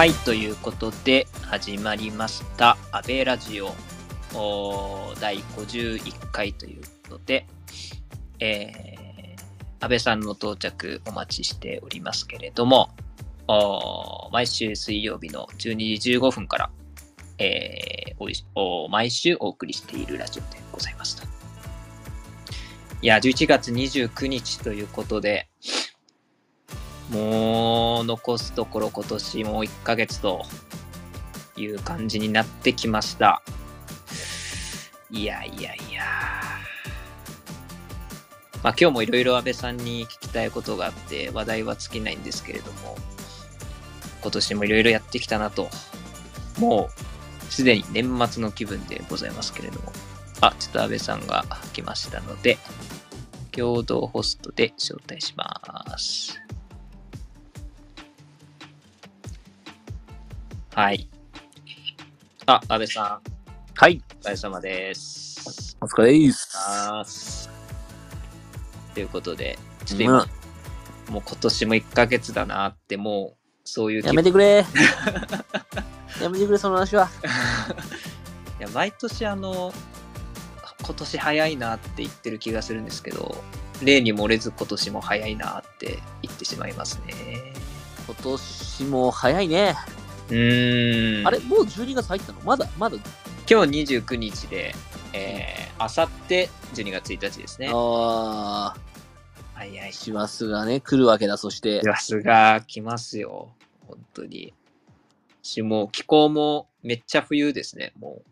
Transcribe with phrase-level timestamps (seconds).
[0.00, 3.74] はい、ということで始まりました、安倍ラジオ。
[5.20, 6.80] 第51回という
[7.10, 7.46] ことで、
[8.38, 12.88] えー安倍さんの到着お待ちしておりますけれども、
[14.32, 16.70] 毎週水曜日の12時15分から、
[17.36, 21.28] えーお毎週お送りしているラジオでございますと。
[23.02, 25.49] いや、11月29日ということで、
[27.10, 30.44] もう残すところ今年もう1ヶ月と
[31.56, 33.42] いう感じになってきました。
[35.10, 36.04] いやいやいや。
[38.62, 42.96] まあ今日もいろいろ安倍さんに聞きたいことがあって話題は尽きないんですけれども、
[44.22, 45.68] 今年もいろいろやってきたなと、
[46.58, 46.90] も
[47.48, 49.92] うすでに年末の気分でございますけれども、
[50.40, 52.58] あ、ちょっと安倍さんが来ましたので、
[53.50, 55.60] 共同ホストで招待しま
[55.98, 56.38] す。
[60.72, 61.08] はい。
[62.46, 63.30] あ、安倍さん、
[63.74, 64.00] はい。
[64.20, 65.76] お疲れ様です。
[65.80, 67.50] お疲れです。
[68.94, 70.26] ということで、ちょっと今、
[71.08, 74.64] もう今年も1ヶ月だなって、もう、そういう気やめてくれ。
[76.22, 77.10] やめてくれ、その話は。
[78.60, 79.72] いや毎年あの、
[80.84, 83.42] 今年早いなって言ってる気がするんですけど、
[83.82, 87.14] 例に漏れず今年も早いなって言ってしまいますね。
[88.06, 89.74] 今年も早いね。
[90.30, 91.26] うーん。
[91.26, 92.40] あれもう12月入ったの？
[92.42, 92.96] まだ、まだ。
[93.50, 94.74] 今日29日で、
[95.12, 97.70] えー、あさって12月1日ですね。
[97.72, 98.74] あ
[99.54, 99.92] 早いあ、。
[99.92, 101.36] 師走がね、来るわけだ。
[101.36, 103.50] そして、さすが来ますよ。
[103.86, 104.54] 本当に。
[105.42, 108.22] し、もう気候もめっちゃ冬ですね、も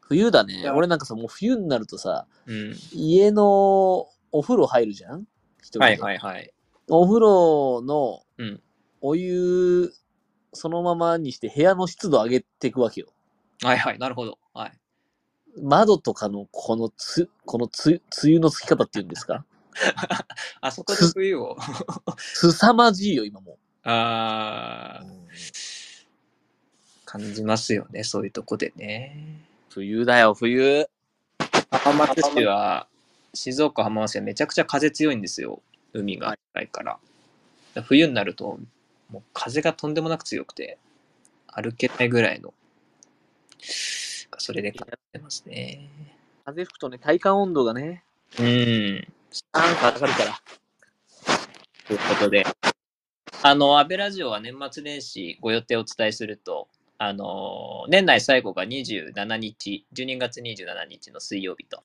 [0.00, 0.70] 冬だね。
[0.70, 2.52] 俺なんかさ、もう冬になるとさ、う。
[2.52, 2.76] うん。
[2.92, 5.26] 家のお風呂入るじゃん？
[5.60, 5.84] 一人で。
[5.84, 6.52] はいはいはい。
[6.88, 8.60] お風呂のうん
[9.00, 9.92] お湯、
[10.56, 13.06] そのままにして部屋の湿度上げていくわけよ。
[13.62, 14.38] はいはい、なるほど。
[14.52, 14.72] はい。
[15.62, 19.44] 窓とかのこのつ、このつ、梅雨のつき方っていうんですか？
[20.60, 21.56] あそこで冬を。
[22.18, 25.10] 凄まじいよ、今もあーう。
[27.04, 29.40] 感じますよね、そういうとこでね。
[29.70, 30.88] 冬だよ、冬。
[31.70, 32.88] 浜松市は、
[33.34, 35.62] 静岡浜松市はめちゃくちゃ風強いんですよ。
[35.92, 36.98] 海が近いから。
[37.84, 38.58] 冬になると、
[39.10, 40.78] もう風がとんでもなく強くて、
[41.46, 42.52] 歩けないぐらいの、
[44.38, 45.88] それで感じてますね。
[46.44, 48.04] 風吹くとね、体感温度がね、
[48.38, 49.06] うん。
[49.52, 50.40] なんか上がるから。
[51.86, 52.44] ということで、
[53.42, 56.68] あの、安倍ラジオは年末年始ご予定をお伝えすると、
[56.98, 61.84] あの、年内最後が27日、12月27日の水曜日と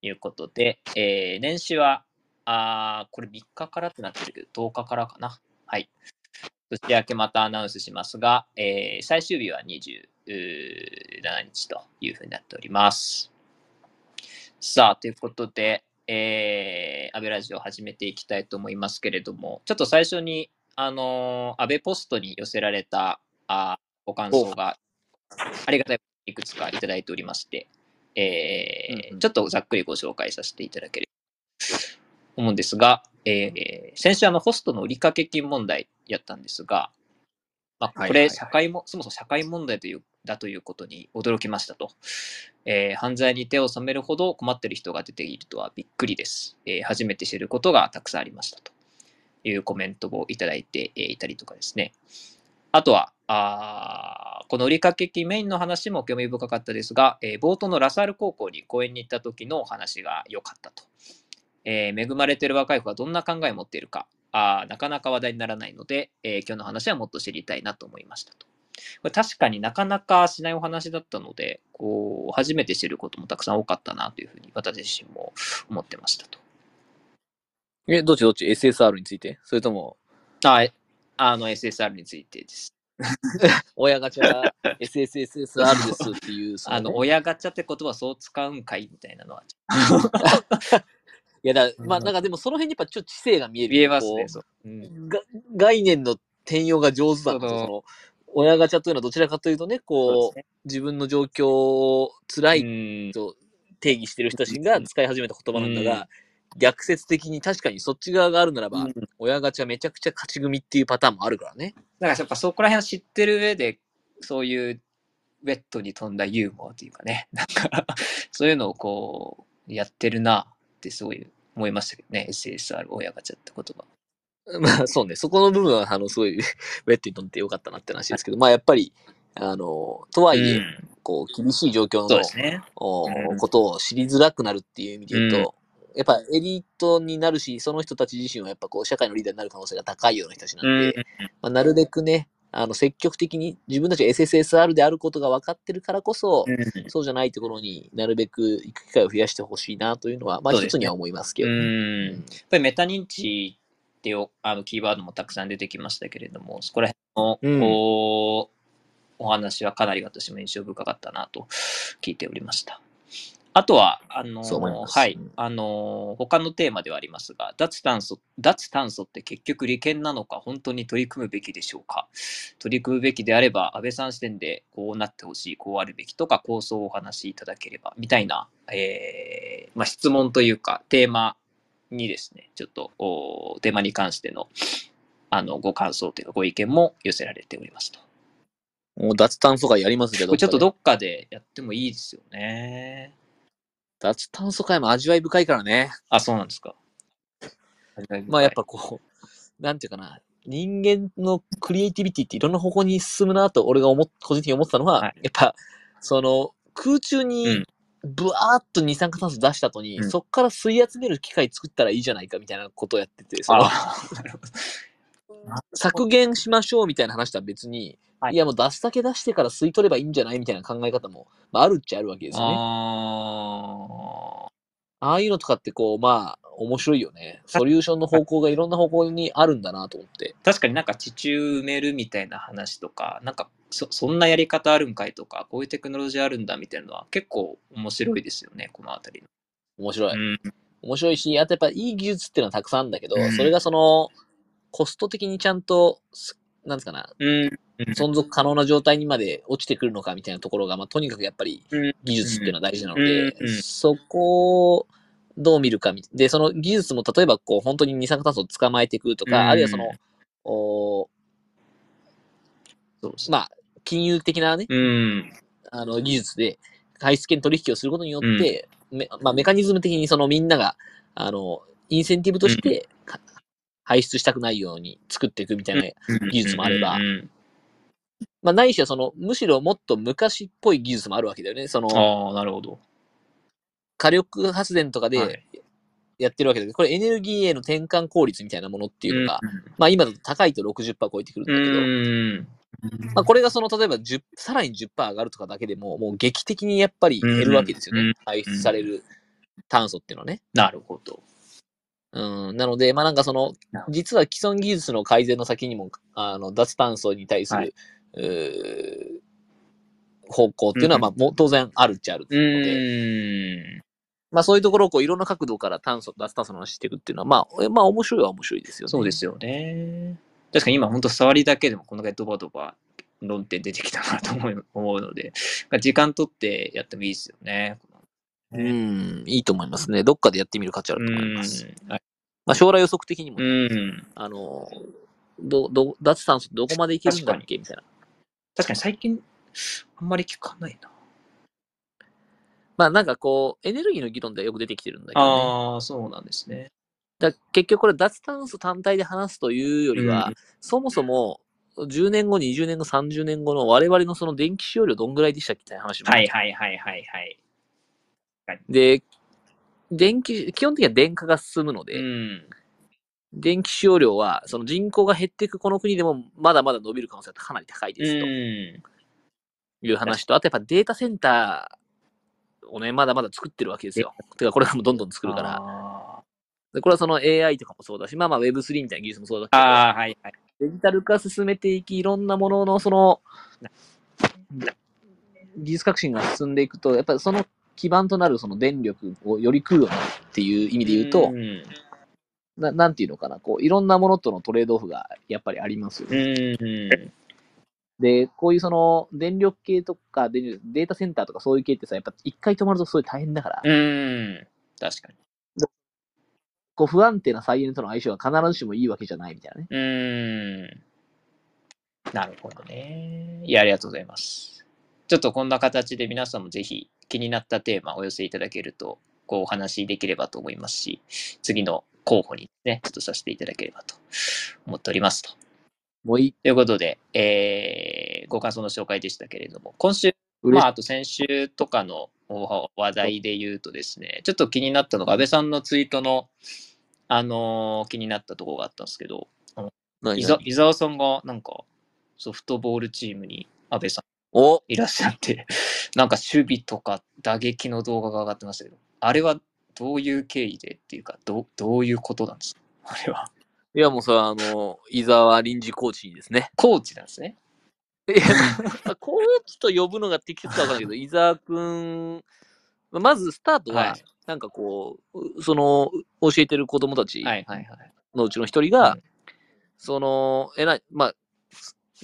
[0.00, 2.04] いうことで、えー年始は、
[2.44, 5.38] あーこれ3日からってなってるけど、10日からかな。
[5.66, 5.90] はい。
[6.78, 10.04] 年明けまたアナウンスしますが、えー最終日は27
[11.52, 13.30] 日というふうになっております。
[14.60, 24.78] さあ、ということで、えー、安倍ラジオを始めていきたいと思いますけれども、ちょっと最初に、あのー安倍ポストに寄せられたあーご感想が
[25.66, 27.68] ありがたいいくつかいただいておりまして、
[28.14, 31.08] えーうんうんちょっとざっくりご紹介させていただけれ
[31.60, 31.74] ばと
[32.36, 36.90] 思うんですが、えー先週あのホストの売掛金問題やったんですが、
[37.80, 41.90] まあ、これ社会も、そもそも社会問題というだということに驚きましたと。
[42.64, 46.56] えー犯罪に手を染めるほど困っている人が出ているとはびっくりです。
[46.64, 48.70] えー初めて知ることがたくさんありましたと
[49.42, 51.92] いうコメントをいただいてえーいたりとかですね。
[52.70, 60.84] あとは、あーこの売掛金メインの話も興味深かったですが、えー冒頭のラサール高校に講演に行った時のお話が良かったと。
[61.64, 68.46] えー恵まれている若い子がどんな考えを持っているか、あーなかなか話題にならないので、えー今日の話はもっと知りたいなと思いましたと。
[69.02, 75.32] これ確かになかなかしないお話だったので、こう、初めて知ることもたくさん多かったなというふうに私自身も
[75.68, 76.38] 思ってましたと。
[77.86, 79.38] え、どっちどっち ?SSR について？
[79.44, 79.96] それとも、
[80.44, 80.64] あ、
[81.16, 82.72] あの SSR についてです。
[83.76, 85.26] 親ガチャ SSSR
[85.86, 89.44] ですっていう、そあの、ね親ガチャって言葉そう使うんかいみたいなのはい
[91.42, 93.72] やだ、まあ、なんかでもその辺にやっぱちょっと知性が見える。
[93.72, 94.28] 見えますね。
[94.28, 94.44] そう。
[94.64, 95.08] うん。
[95.08, 95.20] が
[95.56, 97.84] 概念の転用が上手だなと、そのその、
[98.34, 103.36] 親ガチャというのはどちらかというとね、こう、そう自分の状況を辛いねと
[103.80, 106.08] 定義してる人たちが使い始めた言葉なんだが、
[106.58, 108.94] 逆説的に確かにそっち側があるならば、うん。
[109.18, 111.74] 親ガチャめちゃくちゃ勝ち組っていうパターンもあるからね。
[111.98, 113.78] だからやっぱそこら辺を知ってる上で、
[114.20, 114.80] そういう
[115.44, 117.86] ウェットに飛んだユーモアというかね、なんか、
[118.30, 120.46] そういうのをこう、やってるな
[120.82, 121.24] ってすごい
[121.54, 123.84] 思いましたけどね、SSR 親ガチャって言葉。
[124.58, 128.92] まあそうね、そこの部分は、あの、すごい、 ウェットにとってよかったなって話ですけど、まあやっぱり、
[129.34, 130.88] あの、とはいえ、うん。
[131.04, 132.60] こう、厳しい状況のね。
[132.76, 133.38] おうん。
[133.38, 135.54] ことを知りづらくなるっていう意味で言うと、
[135.94, 141.04] やっぱエリートになるし、その人たち自身はやっぱこう、社会のリーダーになる可能性が高いような人たちなんで、うん。
[141.40, 146.90] まあ、なるべくね、あの、積極的に自分たちが SSSR であることが分かってるからこそ、うん。
[146.90, 151.48] そうじゃないところになるべく行く機会を増やしてほしいなというのは、まあ一つには思いますけど。
[151.50, 152.06] うん。
[152.10, 152.18] やっ
[152.50, 153.58] ぱりメタ認知
[153.98, 157.60] っていうあのキーワードもたくさん出てきましたけれども、そこら辺の、うん。
[157.60, 158.62] こう
[159.18, 161.46] お話はかなり私も印象深かったなと
[162.02, 162.80] 聞いておりました。
[163.54, 172.08] あとは、あのそう思いますはいうん、あの他のテーマではありますが、脱炭素、脱炭素って結局利権なのか、本当に取り組むべきでしょうか。
[172.58, 181.36] 取り組むべきであれば、安倍さん視点でこうなってほしい、こうあるべきとか、構想をお話しいただければ、みたいな、えーまあ、質問というか、テーマ
[181.90, 184.48] にですね、ちょっとおテーマに関しての
[185.28, 188.00] あのご感想というか、ご意見も寄せられておりますと。
[188.96, 193.14] もう脱炭素会やりますけど、これちょっとどどっかでやってもいいですよね。
[194.02, 195.92] 脱炭素会も味わい深いからね。
[196.08, 196.74] あ、そうなんですか。
[198.26, 205.14] まあやっぱこう、なんていうかな、人間のクリエイティビティっていろんな方向に進むなと俺が思っ個人的に思ってたのは、はい。
[205.22, 205.54] やっぱ、
[206.00, 207.64] その空中うにん。
[208.04, 210.10] ブワーっと二酸化炭素出した後に、うん。
[210.10, 213.94] そっから吸い集める機械作ったらいいじゃないかみたいなことをやってて、そのあ
[215.74, 222.54] 削減しましょうみたいな話とは別に、はいい、やもう出すだけ出してから吸い取ればいいんじゃないみたいな考え方も、まあ、あるっちゃあるわけですよね。
[222.56, 224.46] あ
[225.00, 227.42] ああいうのとかってこう、まあ、面白いよね。
[227.46, 230.36] ソリューションの方向がいろんな方向にあるんだなと思って。
[230.44, 239.24] 確かになんか地中埋めるみたいな話とか、なんかそそんなやり方あるんかいとか、こういうテクノロジーあるんだみたいなのは結構面白いですよね、このあたり
[239.78, 240.16] 面白い。
[240.16, 240.38] の。
[240.82, 244.08] 面白いし、あとやっぱいい技術っていうのはたくさんあるんだけど、うんそれがその、
[244.70, 247.58] コスト的にちゃんと、すなんつうかな、うん。
[247.86, 247.92] うん。
[247.94, 251.94] 存続可能な状態にまで落ちてくるのかみたいなところが、まあ、とにかくやっぱりうん。
[252.04, 253.04] 技術っていうのは大事なのうん。
[253.04, 253.48] で、うん。
[253.62, 254.86] そこを
[255.38, 259.48] どう見るかみ、で、その技術も例えばこう、本当に二酸化炭素を捕まえていくとか、うん。
[259.48, 259.90] あるいはその、
[260.44, 261.08] お。
[263.30, 263.50] まあ、
[263.84, 265.32] 金融的なね、うん。
[265.70, 266.58] あの、技術で、
[267.00, 270.76] 排出権取引をすることによって、めまあ、メカニズム的にそのみんなが、
[271.14, 273.18] あの、インセンティブとして、か
[273.84, 275.82] 排出したくないように作っていくみたいな、
[276.30, 277.30] 技術もあればうん
[278.42, 281.68] まあ、ないしはその、むしろもっと昔っぽい技術もあるわけだよね。
[281.68, 282.78] その、ああ、なるほど。
[283.98, 285.58] 火力発電とかはでい
[286.18, 293.14] やってるわけだけど、これエネルギーへの転換効率みたいなものっていうのが、うんまあ今だと高いと60%超えてくるんだけど、うん。
[293.14, 298.02] まあこれがその、例えば10、さらに10%上がるとかだけでも、もう劇的にやっぱり減るわけですよね。
[298.02, 299.02] うん排出される
[299.68, 300.40] 炭素っていうのはね。
[300.54, 301.22] なるほど。
[302.14, 307.74] うん、なので、まあなんかそのなるほ、ど実は既存技術の改善の先にも、あの、脱炭素に対する、はい
[308.14, 309.22] うー
[310.32, 313.82] 方向っていうのは、まあもう当然あるっちゃあるのうで、ん。
[314.30, 318.90] まあそういうところをこういろんな角度から炭素、脱炭素の話していくっていうのは、まあ、えまあ面白いは面白いですよね。
[318.90, 320.18] そうですよね。
[320.52, 322.74] 確かに今本当触りだけでもこのぐらいドバドバ
[323.20, 325.32] 論点出てきたなと思う 思うので、
[325.80, 327.78] 時間取ってやってもいいですよね。
[328.54, 330.04] うん、いいと思いますね。
[330.04, 331.64] どっかでやってみる価値あうると思います。
[331.64, 331.74] ん。
[331.88, 331.98] ま
[332.46, 334.06] あ将来予測的にもね、うん。
[334.14, 334.68] あの、
[335.40, 337.56] ど、ど、脱炭素どこまでいけるんだっけ？
[337.56, 337.82] みたいな。
[338.56, 339.22] 確かに最近
[339.96, 340.90] あんまり聞かないな。
[342.76, 345.30] まあなんかこう、エネルギーの議論ではよく出てきてるんだけどね。
[345.42, 346.72] ああ、そうなんですね。
[347.18, 351.40] だ結局これ脱炭素単体で話すというよりは、うんそもそも
[351.76, 355.62] 10年後、20年後、30年後の我々のその電気使用量どんぐらいでしたっけ？
[355.62, 356.10] みたいな話も。
[356.10, 358.60] はいはいはいはいはい。
[358.68, 359.02] で、
[359.90, 362.46] 電気、基本的には電化が進むので、うん。
[363.32, 368.82] 電気使用量は、その人口が減っていくこの国でもまだまだ伸びる可能性はかなり高いですとうん。
[369.84, 374.14] いう話と、あとやっぱデータセンターをね、まだまだ作ってるわけですよ。
[374.36, 375.60] てかこれからもどんどん作るから。
[375.60, 376.22] あ
[376.72, 380.32] でこれはその AI とかもそうだし、まあまあ Web3 みたいな技術もそうだーけど、はいはい。
[380.60, 383.20] デジタル化進めていき、いろんなもののその、
[385.56, 387.44] 技術革新が進んでいくと、やっぱりその
[387.76, 391.62] 基盤となるその電力をより食うようになるっていう意味で言うと、ん。
[392.56, 396.54] ななんていうのかな、こう、いろんなものとのトレードオフがやっぱりありますようね。
[396.54, 397.12] ん。
[397.98, 404.46] で、こういうその電力系とかデデータセンターとかそういう系ってさ、やっぱ一回止まるとすごい大変だから、うん。
[404.78, 405.14] 確かに。
[406.74, 409.66] こう不安定な再エネとの相性は必ずしもいいわけじゃないみたいなね。
[409.70, 410.82] うん。
[412.12, 413.42] なるほどね。
[413.44, 414.66] いや、ありがとうございます。
[415.06, 421.00] ちょっとこんな形で皆さんもぜひ気になったテーマをお寄せいただけると、こうお話しできればと思いますし、
[421.42, 423.94] 次の候補にね、ちょっとさせていただければと
[424.66, 425.30] 思っておりますと。
[426.04, 426.32] もういい。
[426.32, 436.28] ということで、えー、ご感想の紹介でしたけれども、今週、まあ、あと先週とかのお話題で言うとですね、ちょっと気になったのが、安倍さんのツイートの、
[437.08, 439.28] あのー気になったところがあったんですけど、
[440.00, 441.64] 何伊沢伊沢さんがなんか
[442.18, 445.46] ソフトボールチームに安倍さんおいらっしゃって、
[445.94, 449.38] なんか守備とか打撃の動画が上がってましたけど、あれは
[449.82, 452.60] どういう経緯でっていうか、どうどういうことなんですか？
[452.84, 453.30] あれは。
[453.74, 456.50] いや、もうそれは、あの、伊沢臨時コーチにですね。
[456.56, 457.36] コーチなんですね。
[458.08, 458.18] いや、
[458.84, 462.24] ま あコーチと呼ぶのが適切かわからないけど、伊沢くん、
[462.92, 467.24] まずスタートは、はいなんかこう、その、教えてる子供たち。
[468.14, 469.02] のうちの一人が、うん
[469.78, 471.14] その、えらい、まあ、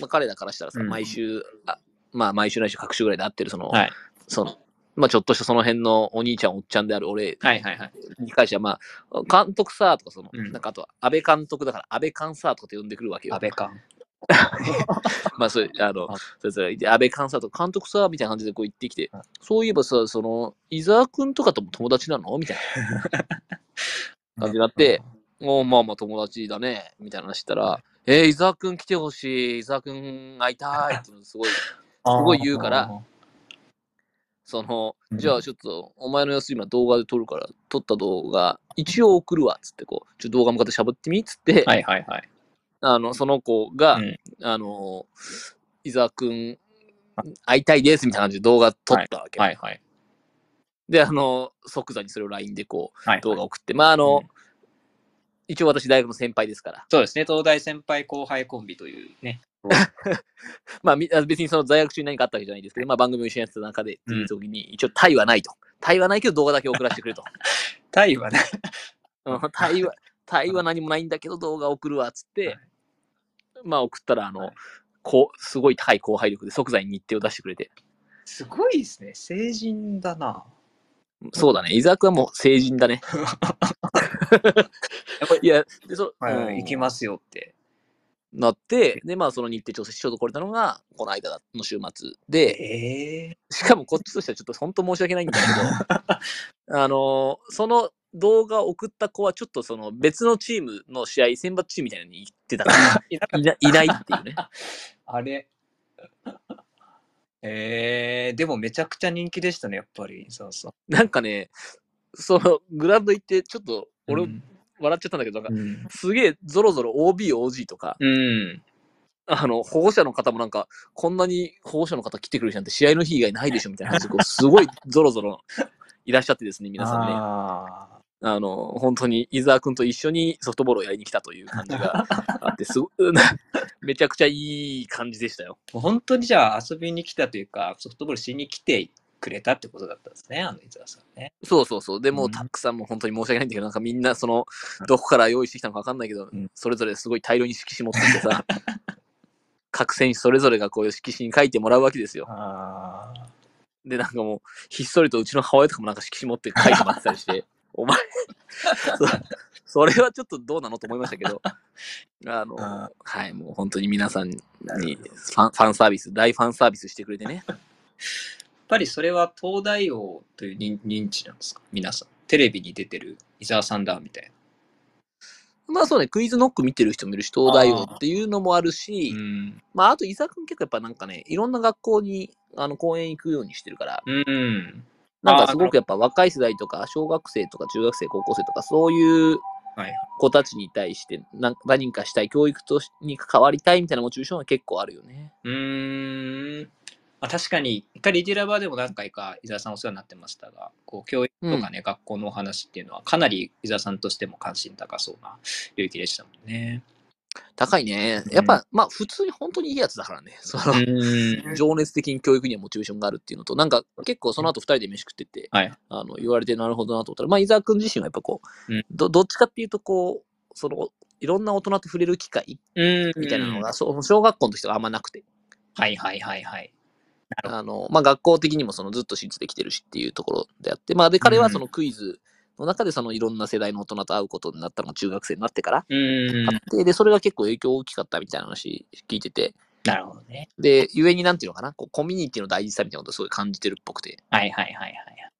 [0.01, 1.79] まあ、彼らからしたらさ、うん毎週、あ
[2.11, 3.93] まあ、毎週ないし各週ぐらいで会ってる、その、はい
[4.27, 4.59] その、
[4.99, 7.93] まあ、ちょっとしたその辺のお兄ちゃん、おっちゃんである俺はいはいはい。
[8.19, 8.81] に関しては、ま
[9.13, 10.51] あ、監督さとか、その、うん。
[10.51, 13.35] なんかあとは、安倍監督だから、安倍監さとかって呼んでくるわけよ。
[13.37, 13.41] 安。
[13.41, 13.71] 倍か。
[15.39, 23.03] まあ、そういう、あのあ、それぞれ、で安倍監査とか監督さ、みたいな感じでこう言ってきてうん、そういえばさ、その、伊沢くんとかとも友達なのみたいな。
[24.47, 25.01] 感じになって、
[25.41, 31.55] おまあまあ友達だね、みたいな話したら、えー、伊沢くん来てほしい、伊沢くん会いたいっていうのすごい、 す
[32.25, 32.91] ごい言うから、
[34.49, 42.29] その、うんじゃあちょっと、お前の様子今動画で撮るから、撮った動画、一応送るわ、つってこう、ちょっと動画向かって喋ってみ、つって、はいはいはい。
[42.81, 45.05] あの、その子が、うんあの、
[45.85, 46.59] 伊沢くん、
[47.45, 49.39] 会いたいですみたいな感じで動画撮ったわけ。
[49.39, 49.83] はいはい。
[50.89, 54.29] で、あの、即座にそれを LINE でこう、はい動画送って、まあ、あの、うん
[55.51, 59.41] 一応私大学の先輩ですから、そうですね、東大先輩後輩コンビというね。
[60.83, 65.53] まあ、別にその在学中に何かあったわけじゃないですけど、まあ、番組を一緒にやってた中で、っていう時に、一応、タイはないと。
[65.81, 67.25] タイはないけど動画だけ送らせてくれと。
[67.91, 68.39] タイはね、
[69.25, 69.93] うんタイは、
[70.27, 72.59] タイは何もないんだけど動画送るわ、つって、はい
[73.65, 74.55] まあ、送ったら、あの、はい
[75.03, 77.71] こう、すごい高い後輩力で即座に日程を出してくれて、
[78.27, 80.45] すごいですね、成人だな。
[81.33, 81.71] そうだね。
[81.73, 83.01] 伊沢くんはもう成人だね。
[85.41, 87.55] いや、で、そ、うん行きますよって。
[88.33, 95.47] なって、で、まあ、その日程調整しようと来れたのが、この間の週末で、ええしかもこっちとしてはちょっと本当申し訳ないんだけ
[96.73, 104.35] ど、 あのーその動画を送った子はちょっとその別のチームの試合、選抜チームみたいなのに行ってたから、 いないないないっていうね。
[104.35, 104.51] た
[105.07, 105.47] あれ。
[107.43, 110.27] ええでもめちゃくちゃ人気でしたね、やっぱり。
[110.31, 110.93] そうそう。
[110.93, 111.51] なんかね、
[112.15, 114.43] そのグラウンド行って、ちょっと俺うん
[114.81, 115.87] 笑っちゃったんだけど、なんかうん。
[115.91, 118.63] すげえゾロゾロ OB、OG とか、うん。
[119.27, 125.41] あの、保護者の方もなんか、こんなに保護者の方来てくれる人なんて試合の日以外ないでしょみたいな感じで、こうすごいゾロゾロ
[126.07, 127.07] いらっしゃってですね、皆さんね。
[127.13, 132.05] ああの、本当に伊沢くんと一緒にソフトボールをやりに来たという感じが
[132.41, 132.91] あって、すご
[133.81, 135.59] めちゃくちゃいい感じでしたよ。
[135.73, 141.33] 本当にじゃあ遊びに来たというか、ソフトボールしに来てくれたってことだったんですね、あの伊沢さんね。
[141.43, 142.01] そうそうそう。
[142.01, 144.47] でも、うんたくさんも本当に申し訳ないんだけど、なんかみんな、その、
[144.87, 148.45] どこから用意してきたのか分かんないけど、うんそれぞれすごい大量に色紙持ってきてさ、
[149.71, 152.27] 各選手それぞれがこういう色紙に書いてもらうわけですよ。
[152.29, 153.13] あ
[153.85, 157.45] で、なんかもう、ひっそりとうちの母親とかもなんか色紙持って書いてもらってたりして、
[157.75, 157.97] お前
[158.99, 159.07] そ、
[159.67, 161.41] それはちょっとどうなのと思いましたけど、
[162.27, 167.45] あの、あはい、もう本当に皆さんにファンファンサービス、大ファンサービスしてくれてね。
[168.69, 171.63] やっぱりそれは東大王という認認知なんですか？
[171.73, 172.09] 皆さん。
[172.27, 174.31] テレビに出てる伊沢さんだみたい
[175.67, 179.21] まあそうね、クイズノック見てる人もいるし、東大王っていうのもあるし、な。
[179.23, 179.63] ん。
[179.73, 184.85] まああと伊沢くん結構やっぱなんかね、いろんな学校にあの講演行くようにしてるから、うん。
[185.23, 189.39] なんかすごくやっぱ若い世代とか、小学生とか中学生、高校生とか、そういう
[189.77, 189.95] はい。
[190.19, 195.33] 子たちに対して何何かしたい、教育としに関わりたいみたいなモチベーションは結構あるよね。
[195.45, 196.71] うーん。
[197.21, 205.37] まあ、確かに、一回リティラバーでも何回か伊沢さんお世話になってましたが、こう教育とかね、学校のお話っていうのはかなり伊沢さんとしても関心高そうな
[205.77, 206.83] 領域でしたもんね。
[207.57, 208.23] 高いね。
[208.25, 210.39] うんやっぱ、まあ普通に本当にいいやつだからね。
[210.43, 211.55] その、ん。
[211.57, 215.73] 情熱的に教育にはモチベーションがあるっていうのと、なんか結構その後二人で飯食ってて、はい。
[215.89, 220.89] あの言われてなるほどなと思ったら、まあ伊沢くん自身はやっぱこう、うんどどっちかっていうとこう、その、
[221.21, 225.25] いろんな大人と触れる機会うんみたいなのが、そう小学校の時とかあんまなくて、
[225.75, 226.73] はいはいはいはい。
[227.45, 232.21] あの、まあ学校的にもそのずっと私立できてるしっていうところであって、まあで、彼はそのクイズ
[232.59, 236.57] の中でそのいろんな世代の大人と会うことになったのが中学生になってからうんあ。
[236.57, 239.55] って、で、それが結構影響大きかったみたいな話聞いてて、
[239.85, 240.49] なるほどね。
[240.59, 244.95] で、ゆえになんていうのかな、こうコミュニティの大事さみたいなことをすごい感じてるっぽくて、はいはいはいはい。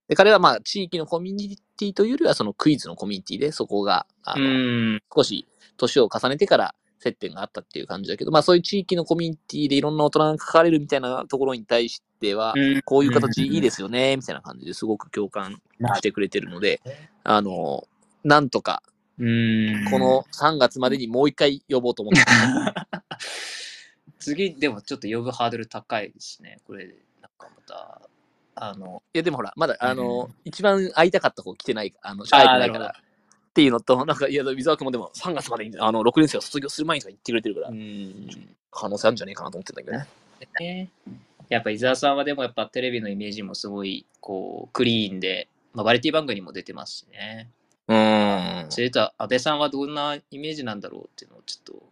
[0.09, 5.01] で、彼はまあ、地域のコミュニティというよりは、そのクイズのコミュニティで、そこが、あうの、ん。
[5.15, 15.61] 少し年を重ねてから接点があったっていう感じだけど、まあそういう地域のコミュニティでいろんな大人が関われるみたいなところに対しては、うんこういう形いいですよね、みたいな感じですごく共感
[15.97, 16.81] してくれてるので、
[17.25, 17.87] あの、
[18.25, 18.83] なんとか、
[19.19, 19.91] うん。
[19.91, 22.21] この3月までにもう一回呼ぼうと思って。
[24.21, 26.61] 次、でもちょっと呼ぶハードル高いですね。
[26.67, 26.95] これ、なん
[27.37, 28.03] かまた、
[28.55, 32.95] あの、いや、でもほら、まだ、あの、うん一番会いたかった子来てない、あの、会えてないから。
[33.59, 38.29] っていうのと、なんか、いや、水沢君もでも3月までに、あの、6年生を卒業する前に言ってくれてるから、うん。
[38.71, 40.07] 可能性あるんじゃねえかなと思ってんだけどね。
[40.61, 40.91] ね
[41.49, 47.51] やっぱ伊沢さんはでもやっぱテレビのイメージもすごいこうクリーンで、まあ、バラエティ番組にも出てますしね。
[47.89, 48.71] うーん。
[48.71, 51.83] それと安倍さんはどんなイメージなんだろうっていうのをちょっと。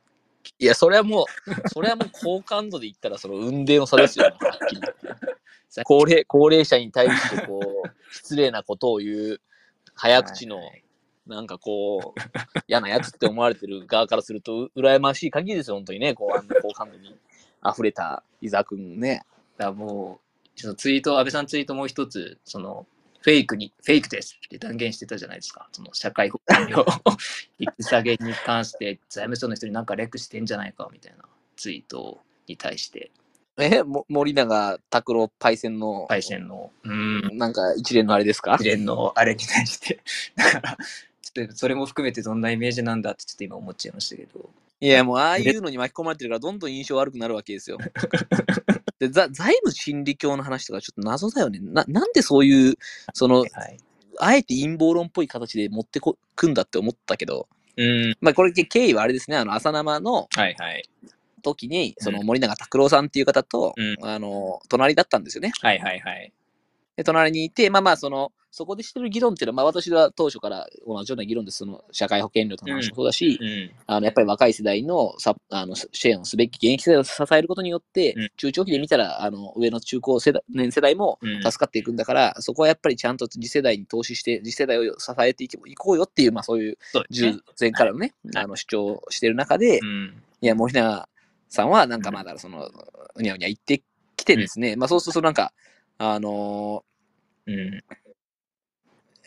[0.61, 5.83] いや、それはもう、それはもう好感度で言ったら、その運命の差ですよ、 はっきり言って。
[5.83, 9.41] 高齢、高齢者に対して、こう、失礼なことを言う、
[9.95, 10.83] 早口のは、い
[11.27, 12.21] なんかこう、
[12.69, 16.15] 嫌なやつって思われてる側からすると、う羨ましい限りですよ、本当にね。
[16.15, 17.17] こう、あんな好感度に
[17.69, 19.23] 溢れた伊沢くんね。
[19.59, 20.21] だも
[20.57, 22.87] う、そのツイート、安倍さんツイートもう一つ、その、
[23.21, 25.69] フェイクに、フェイクですって断言してたじゃないですか。
[25.73, 26.87] その社会保険料
[27.59, 31.25] 引き下げに関して財務省の人になんかレクしてんじゃないかみたいな
[31.57, 33.11] ツイートに対して、
[33.59, 38.57] え、も森永拓郎パイセンの、パイセンの、うん、なんか一連のあれですか？
[38.61, 40.01] 一連のあれに対して、
[40.37, 40.79] だから、
[41.33, 44.51] ちょっとそれも含めてどんなイメージなんだってちょっと今思っちゃいましたけど。
[44.79, 47.79] いや、もうああいうのに巻き込まれてるから、どんどん印象悪くなるわけですよ。
[48.99, 51.59] でざ財務心理教の話とかちょっと謎だよね。
[51.63, 52.75] ななんでそういう、
[53.15, 53.51] その、はい。
[54.19, 58.17] あえて陰謀論っぽい形で持ってこくんだって思ったけど、うん。
[58.21, 60.85] まあこれ経緯はあれですね、あの、朝生のはいはい。
[61.43, 65.53] 時に、そのうん森永拓郎さんっていう方と、うんあの、隣だったんですよね。
[65.61, 66.33] はいはいはい。
[66.97, 71.59] で、隣にいて、まあまあ、その、そこでしてる議論っていうのは、まあ私は当初から同じような議論です。
[71.59, 73.71] その、社会保険料との話もそうだし、うん。
[73.87, 86.79] あの、やっぱり若い世代のさあの支援をすべき現役世代を支えることによって、うん中長期で見たら、あの、上の中高世代年世代もうん助かっていくんだから、そこはやっぱりちゃんと次世代に投資して、次世代を支えていこうよっていう、まあそういう
[87.11, 87.39] 従。
[87.61, 90.23] 前からのね、はいあの主張をしてる中で、うん。
[90.41, 91.07] いや、森永
[91.51, 92.71] さんはなんかまだその、
[93.17, 93.83] うにゃうにゃ言って
[94.17, 95.53] きてですね、まあそうするとなんか、
[95.99, 96.85] あの
[97.47, 97.55] うん。
[97.55, 97.81] ー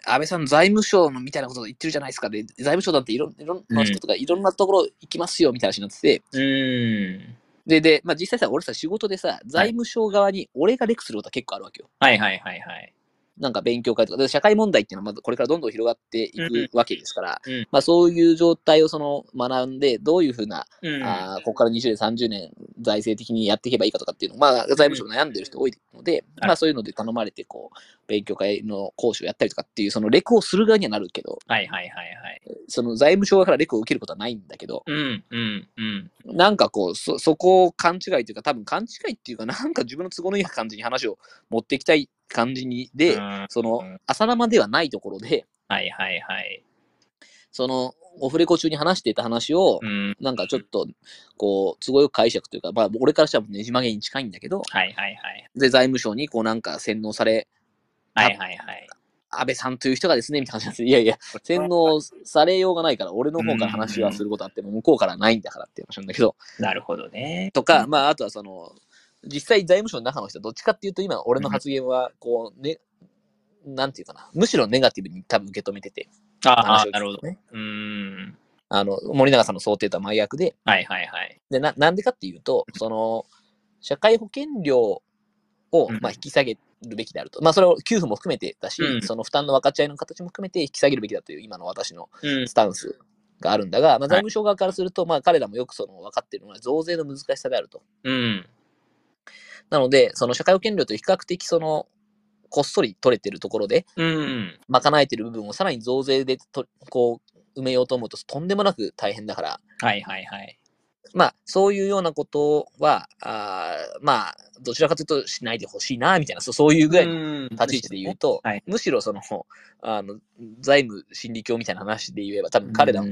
[0.06, 2.30] 安倍さん財務省のみたいなことを言ってるじゃないですか。
[2.30, 7.36] で、財務省だっていろいろんな人とかいろんなところ行きますよみたいな話になってて、うん。
[7.68, 11.90] で、で、まあ実際さ、俺さ、仕事でさ、財務省側に俺がレクすることは結構あるわけよ。
[12.00, 12.94] はいはいはいはい。
[13.40, 21.04] なんか勉強会とか、で社会問題っていうのはまだこれからどんどん広がっていうんくわけですから、うんまあそういう状態をその学んで、どういうふうな、うん。
[21.04, 32.42] あーここから20年、30年財政的にやっていけばいいかとかっていうのを、まあ財務省悩んでる人多いので、はいまあそういうので頼まれて、こう、勉強会の講師をやったりとかっていう、そのレクをする側にはなるけど、はいはいはいはい。
[32.68, 36.12] その財務省側からレクを受けることはないんだけど、うんうんうん。
[36.26, 41.18] なんかこう、そ、そこを勘違いというか、多分勘違いっていうか、なんか自分の都合のいい感じに話を
[41.50, 46.64] 持っていきたい感じに、で、うんそのうん、朝生ではないところで、はいはいはい。
[47.52, 50.16] その、オフレコ中に話していた話をう、ん。
[50.20, 50.88] なんかちょっと、
[51.38, 55.50] こう、都合よく解釈というか、まあ、俺からしたらねじ曲げに近いんだけど、はいはいはい。
[55.56, 57.48] で、財務省にこうなんか洗脳され、
[58.14, 58.88] はいはいはい。
[59.32, 67.52] 安倍さんという人がですね、みたいな話なんですいやいや、 洗脳されようがないから、俺の方から話はすることあっても、向こうからないんだからっていう話なんだけど、なるほどね。
[67.54, 68.74] とか、まあ、あとはその、
[69.26, 72.80] 実際財務省の中の人はどっちかっていうと、今、俺の発言は、こう、ね、
[73.66, 76.10] なんていうかな、むしろネガティブに多分受け止めてて、
[76.46, 77.28] ああ、なるほど。
[77.28, 77.38] ね。
[77.52, 78.38] うん。
[78.70, 81.42] あの、森永さんの想定とは真逆で、はいはいはい。
[81.50, 83.26] で、な、なんでかっていうと、その、
[83.82, 85.02] 社会保険料
[85.72, 87.42] をうん、まあ、引き下げるべきであると。
[87.42, 92.48] まあ、それを給付も含めてだし、うんその負担の分かち合いの形も含めて引き下げるべきだという、今の私のうん。
[92.48, 92.98] スタンス
[93.40, 97.82] があるんだが、まあ、い財務省側からすると、まあ、彼らもよくその分かっているのは増税の難しさであると。
[98.04, 98.48] うん。
[99.70, 101.88] なので、その社会保険料と比較的その、
[102.50, 104.60] こっそり取れてるところで、うん。
[104.68, 107.22] 賄えてる部分をさらに増税でと、こ
[107.56, 110.60] う、埋めようと思うと、とんでもなく大変だから、はいはいはい。
[111.14, 118.64] まあ、そういうようなことは、あーまあ、どちらかというとしないでほしいな、みたいな、そうそういうぐらいのの立ち位置で言うと、はい。
[118.66, 119.22] むしろその、
[119.82, 120.20] あの、
[120.60, 123.10] 財務心理教みたいな話で言えば、多分彼らも、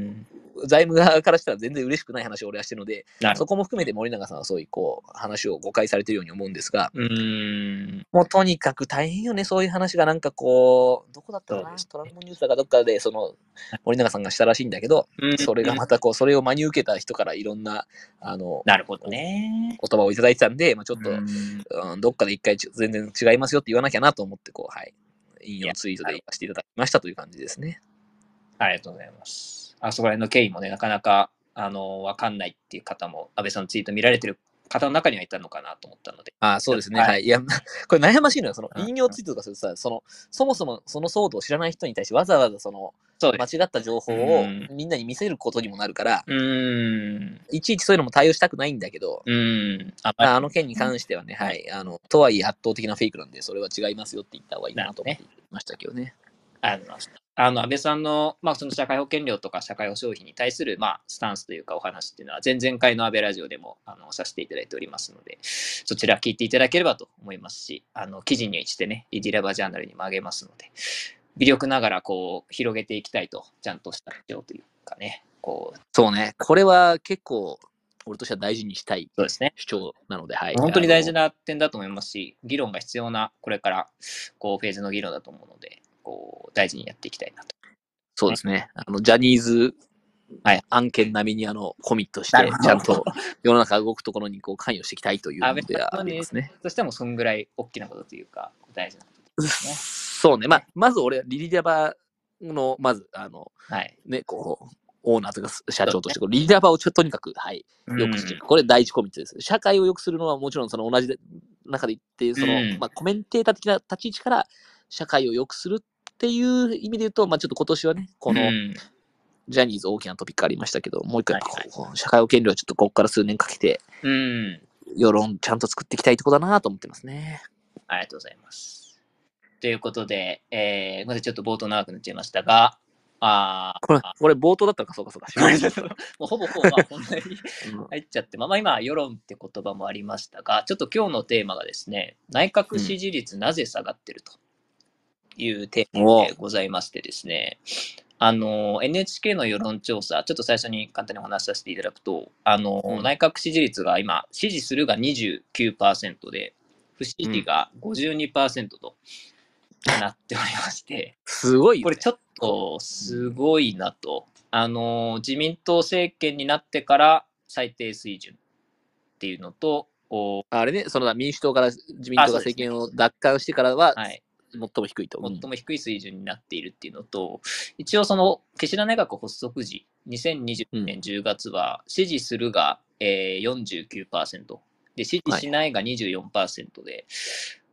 [0.65, 7.02] 財務側からしたら全然嬉しくない話を俺はしてるので、そこも含めて森永さんはそういう、こう、話を誤解されてるように思うんですが、ど。
[7.02, 8.06] うん。
[8.12, 13.36] もうとにかく大変よね、そういう話がなんかこう、どこだったかな、トランプニュースだかどっかで、その、
[13.84, 17.86] 森永さんがしたらしいんだけど、うんそれがまたこう、それを真に受けた人からいろんな、
[18.20, 19.78] あの、なるほどね。
[19.82, 21.17] 言葉をいただいてたんで、まあ、ちょっと、うん
[21.91, 24.93] うんどっかで一回全然違いますよって言わなきゃなと思って、こう、はい。
[25.43, 27.82] 引用ツイートで言わせていただきましたという感じですね。
[28.60, 29.66] ありがとうございます。
[29.80, 36.34] あそこら辺の経緯もね、なかなか、あの、わかんないっていう方も、安倍さんのツイート見られてる方の中にはいたのかなと思ったので。
[36.40, 37.00] あそうですね。
[37.00, 37.24] はいはい。
[37.24, 37.48] いや、ま
[37.88, 38.54] これ悩ましいのよ。
[38.54, 43.34] そのうん引用ツイートとかするとさ、その、そもそもその騒動を知らない人に対してわざわざその、そ。
[43.34, 47.42] 間違った情報をうんみんなに見せることにもなるから、うーん。
[47.50, 49.94] いちいちそういうのも対応したくないんだけど、うーん。
[50.04, 51.70] あまあ、あの件に関してはね、はい。
[51.72, 56.13] あの、とはいえ圧倒的なフェイクなんで、それは違いますよって言った方がいいなと思ってましたけどね。
[56.62, 57.27] ありがとうございます。
[57.39, 70.71] あの安倍さんの,、まあその社会保険料とか社会保障費に対する、まあ、スタンスというかお話っていうのは、前々回の安倍ラジオでもあのさせていただいておりますので、そちら聞いていただければと思いますし、あの記事にしてね、リディラバージャーナルにも上げますので、
[71.38, 76.34] 微力ながらこう広げていきたいと、ちゃんとした主張というかね、こう、そうね。
[76.39, 77.60] これは結構、
[78.08, 79.54] 俺としては大事にしたいそうですね。
[79.56, 80.56] 主張なので、はい。
[80.56, 81.23] 本当に大事な。
[81.26, 83.88] な点だと思いますし、議論が必要な、これから
[84.39, 87.50] こうフェーズの議論だと思うので、こう大事にやっていきたいなと。
[88.15, 88.70] そうですね。
[88.74, 89.76] あの、ジャニーズ
[90.43, 93.04] はい案件並みにあの、コミットしてちゃんと
[93.43, 96.54] 世の中が動くところにこう関与していきたいというのでありますね。
[96.63, 99.74] としても、そんぐらい大きなことというか、大事なことですね。
[99.74, 100.48] そうね。
[100.48, 101.93] まあ、まず俺はリリダバ
[102.41, 103.98] の、まず、あの、はい。
[104.06, 108.46] ね、こう、オーナーとか社長として、リリダバをちょっととにかく、はい、良くしていく。
[108.46, 109.36] これ第一コミットです。
[109.39, 111.17] 社会を良くするのはもちろんその同じで
[111.65, 114.48] 中で言って、その、うんまあコメンテーター的な立ち位置から
[114.89, 115.84] 社会を良くする
[116.17, 118.73] っていう意味で言うと、まあちょっと今年はね、このうん
[119.49, 121.39] ジャニーズ大きなトピックありましたけど、もう一回
[121.93, 124.62] 社会保険料はちょっとここから数年かけてうん。
[124.95, 127.41] 世論ちゃんと作っていきたいところだなと思ってますね。
[127.88, 128.99] ありがとうございます。
[129.62, 132.77] ということで、えー、まずちょっと冒頭長くなっちゃいましたが、
[133.19, 135.32] あこれ、これ冒頭だったのか、そうかそうか。
[135.32, 135.89] ーも
[136.25, 137.21] うほぼほぼ、まんなに
[137.73, 144.34] うん入っちゃって、まあ、まあ今、世論って言葉もありましたが、ちょっと今日のテーマがですね、内閣支持率なぜ下がってると
[145.38, 147.60] いうテーマでございましてですね、
[148.19, 153.04] あの、NHK の世論調査、ちょっと最初に簡単にお話しさせていただくと、あの、うん。
[153.04, 156.56] 内閣支持率が今、支持するが29%で、
[156.95, 158.95] 不支持が52%と
[160.02, 161.84] なっておりまして、すごいよ、ね。
[161.84, 164.26] これちょっとすごいなと。
[164.50, 170.43] あの、自民党政権になってから最低水準っていうのと、お。
[170.50, 175.20] あれね、その民主党から自民党が政権を奪還してからは、はい、最も低いと。
[175.20, 175.40] うん。
[175.40, 177.42] 最も低い水準になっているっていうのと、
[177.78, 184.60] 一応その岸田内閣発足時、2020年10月は支持するが、えー、49%
[184.96, 187.06] で、支持しないが24%で、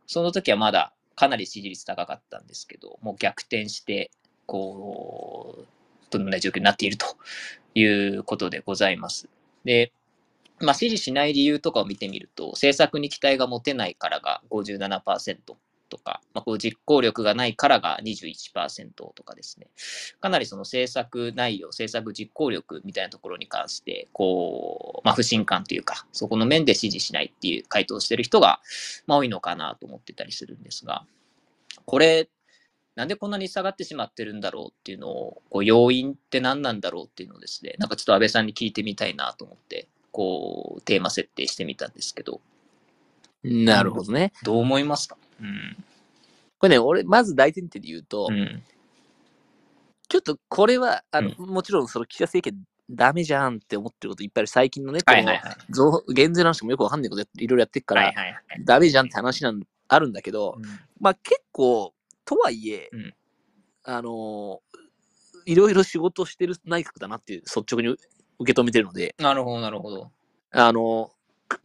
[0.07, 4.11] その時はまだかなり支持率高かったんですけど、もう逆転して、
[4.45, 7.05] こう、とんでもない状況になっていると
[7.73, 9.27] いうことでございます。
[9.63, 9.91] で、
[10.59, 15.55] まあ、支持しない理由とかを見てみると、政策に期待が持てないからが57%
[15.89, 19.67] とか、まあ、こう実行力がないからが21%とかですね、
[20.19, 28.59] かなりその政策内容、政策実行力みたいなところに関して、こう、まあ、不信感というか、そこの面で支持しないっていう回答してる人が、
[29.07, 31.05] まあ、多いのかなと思ってたりするんですが、
[31.85, 32.29] これ、
[32.95, 42.39] なんでこんなに下がってしまってるんだろうっていうのを、こう要因って何なんだろうっていうのをですね、なんかちょっと安倍さんに聞いてみたいなと思って、こう、テーマ設定してみたんですけど、
[43.65, 44.33] なるほどね。
[44.43, 45.77] どう思いますかうん。
[46.57, 48.63] これね、俺、まず大前提で言うと、うん。
[50.07, 54.47] ちょっとこれは、あの、もちろんその岸田政権ダメじゃんって思ってることいっぱいある。
[54.47, 55.55] 最近のね、このはいはいはい。
[55.69, 58.41] 増減税の話もよくわかんないこといろいろやってるから、はいはいはい。
[58.63, 60.57] ダメじゃんって話なんあるんだけど、
[60.99, 61.93] まあ結構、
[62.25, 63.13] とはいえ、うん
[63.87, 64.61] あの
[65.45, 67.95] いろいろ仕事してる内閣だなっていう率直に
[68.39, 70.11] 受け止めてるので、なるほど、なるほど。
[70.51, 71.11] あの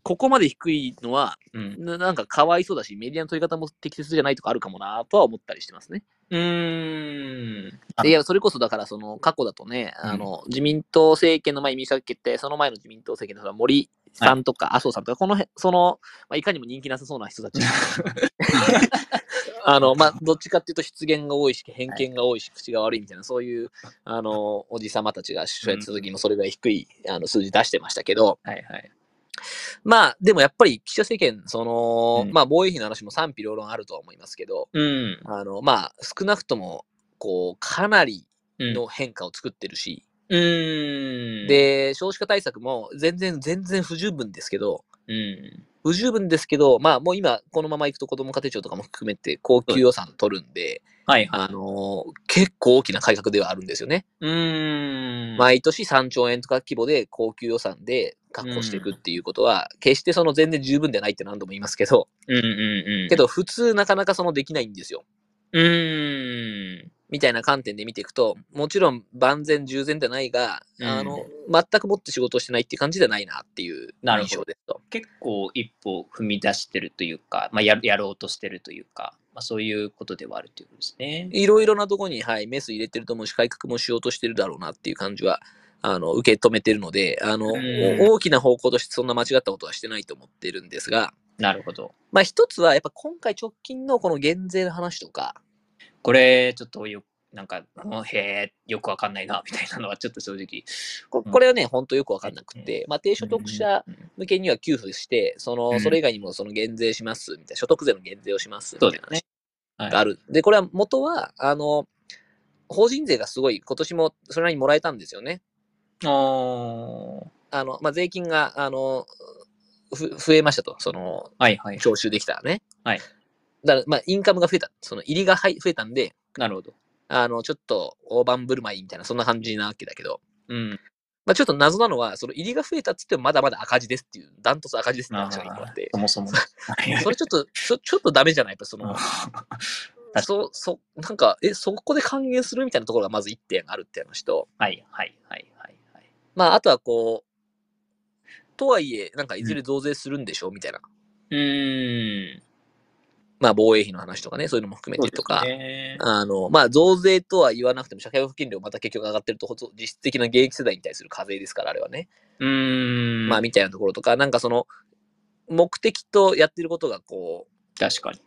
[0.03, 1.85] ここまで低いのは、うん。
[1.85, 6.03] ななんかかわいそうだし、メディアの取り方も適切じゃないとかあるかもなとは思ったりしてますね。
[6.31, 7.81] うーん。
[8.07, 17.61] いや、それこそだから、その過去だとね、うんあの自民党政権の前に民主党が決定、その前の自民党政権の森さんとか麻生さんとか、この辺、その、まあ、いかにも人気なさそうな人たち。
[19.65, 23.71] あの、まあ、どっちかっていうと失言が多いし、偏見が多いし、口が悪いみたいな、そういう、
[24.05, 28.91] あの、おじさまたちが首相やってた時もそれぐらい低い、あの数字出してましたけど、はいはい。
[29.85, 35.21] まあ、でもやっぱり岸田政権、その、うんまあ、防衛費の話も賛否両論あるとは思いますけど、うん。
[35.25, 36.85] あの、まあ、少なくとも、
[37.19, 38.27] こう、かなり
[38.59, 45.65] うんの変化を作ってるし、うーん。、で、少子化対策も全然、全然不十分ですけど、うん。
[45.83, 51.41] 不十分ですけど、まあもう今、このまま行くと子ども家庭庁とかも含めて高級予算取るんで、はいはい。
[51.43, 54.05] あのー結構大きな改革ではあるんですよね。
[54.21, 55.37] うーん。
[55.37, 63.09] 毎年3兆円とか規模で高級予算で確保していくっていうことは、決してその全然十分ではないって何度も言いますけど、うんうんうん。
[63.09, 65.05] けど普通なかなかそのできないんですよ。
[65.53, 66.91] うーん。
[67.11, 74.81] みたいな観点で見ていくと、もちろん万全従前ではないが、うんあの、全くもって仕事をしてないっていう感じではないなっていうなるほど印象ですと。
[74.91, 81.29] 結構一歩踏み出してるというか、まあ、ややろうとしてるというか、まあ、そういうことではあるということですね。
[81.33, 85.41] いろいろなとこに、はい、メス入れてると思うし、改革もしようとしてるだろうなっていう感じは、
[85.83, 91.95] あの、受け止めてるので、あの、ん大きな方向としてそんな間違ったことはしてないと思ってるんですが、なるほど。
[92.13, 95.35] まあ一つはやっぱ今回直近のこの減税の話とか、
[96.03, 100.41] これ、ちょっとよ、なんか、うんへえ、よくわかんないな、みたいなのは、ちょっと正直。
[100.43, 100.63] うん
[101.11, 109.03] ここれはね、本当よくわかんなくて、まあ低所得者うん向けには給付して、その、うんそれ以外にもその減税します、みたいな、所得税の減税をします、みたいなね。
[109.11, 109.25] はい
[109.89, 110.19] がある。
[110.29, 111.89] で、これは元は、あの、
[112.69, 115.41] 法人税がすごい今年もそれなりにもらえたんですよね。
[116.09, 119.07] あの、まあ、税金が、あの、
[119.95, 121.79] ふ増えましたと、その、はいはい。
[121.79, 122.63] 徴収できたらね。
[122.85, 123.01] はい。
[123.65, 124.71] だから、まあ、インカムが増えた。
[124.81, 126.73] その、入りがはい増えたんで、なるほど。
[127.09, 130.81] あの、ちょっと、大盤振る舞いみたいな、そんな感じなわけだけど、うん。
[131.27, 136.29] まあ、ちょっと謎なのは、その、入りが増えたっつっても、まだまだ赤字ですっていう、ダントツ赤字ですって話があってそ、もそも
[137.03, 138.53] それちょっと、ちょちょっとダメじゃない？
[138.53, 139.01] やっぱその、か
[140.23, 145.77] そ、そ、なんか、え、そこで還元するみたいなところがまず一点あるって話と、はいはいはいはいはい。
[146.41, 150.49] まあ、あとはこう、とはいえ、なんかいずれ増税するんでしょ？
[150.49, 150.81] うみたいな。
[151.31, 152.43] うーん。
[153.41, 155.99] まあ、防衛費の話とかね、そういうのも含めてとか、ね。
[156.01, 162.09] あの、まあ、増税とは言わなくても、社会保険料また結局上がってると、実質的な現役世代に対する課税ですから、あれはね。
[162.39, 163.29] うーん。
[163.29, 164.67] まあ、みたいなところとか、なんかその、
[165.47, 167.47] 目的とやってることがこ
[167.79, 168.23] 確かに。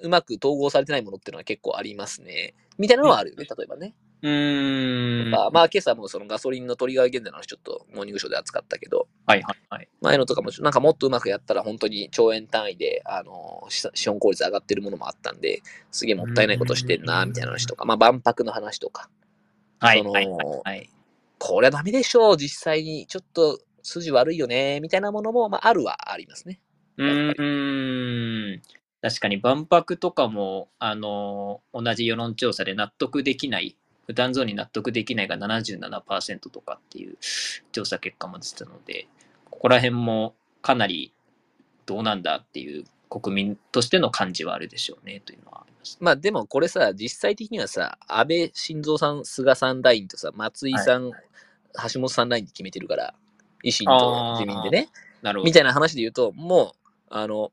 [0.00, 2.54] う、うまく統合されてないものっていうのは結構ありますね。
[2.78, 3.94] みたいなのはあるよね、例えばね。
[4.22, 5.30] うーん。
[5.30, 9.88] まあ、まあ、今朝もそのガソリンのトリガー減税の話ちょっとモーニングショーで扱ったけど、はいはいはい。
[10.00, 19.08] 前のとかもなんかもっとうまくやったら本当に兆円単位で、あの、資資本効率上がってるものもあったんで、すげえもったいないことしてんな、みたいな話とか、まあ万博の話とか、
[19.80, 20.90] そのはいはいはいはい。
[21.38, 26.60] これはダメでしょう、実際にちょっと筋悪いよね、みたいなものも、まああるはありますね。
[26.96, 28.62] うーん。
[29.06, 33.76] 確かに万博とかも、あの、同じ世論調査で納得できない、
[34.08, 37.16] 負担増に納得できないが77%とかっていう
[37.70, 39.06] 調査結果も出てたので、
[39.48, 41.12] ここら辺もかなり
[41.86, 45.98] どうなんだっていう国民としての感じはあるでしょうねというのはあります。
[46.00, 51.12] まあでもこれさ、実際的にはさ、安倍晋三さん、菅さんラインとさ、松井さん、
[51.92, 53.14] 橋本さんラインで決めてるから、
[53.62, 54.88] 維新と自民でね。
[55.22, 55.46] なるほど。
[55.46, 57.50] みたいな話で言うと、もう、あの、はい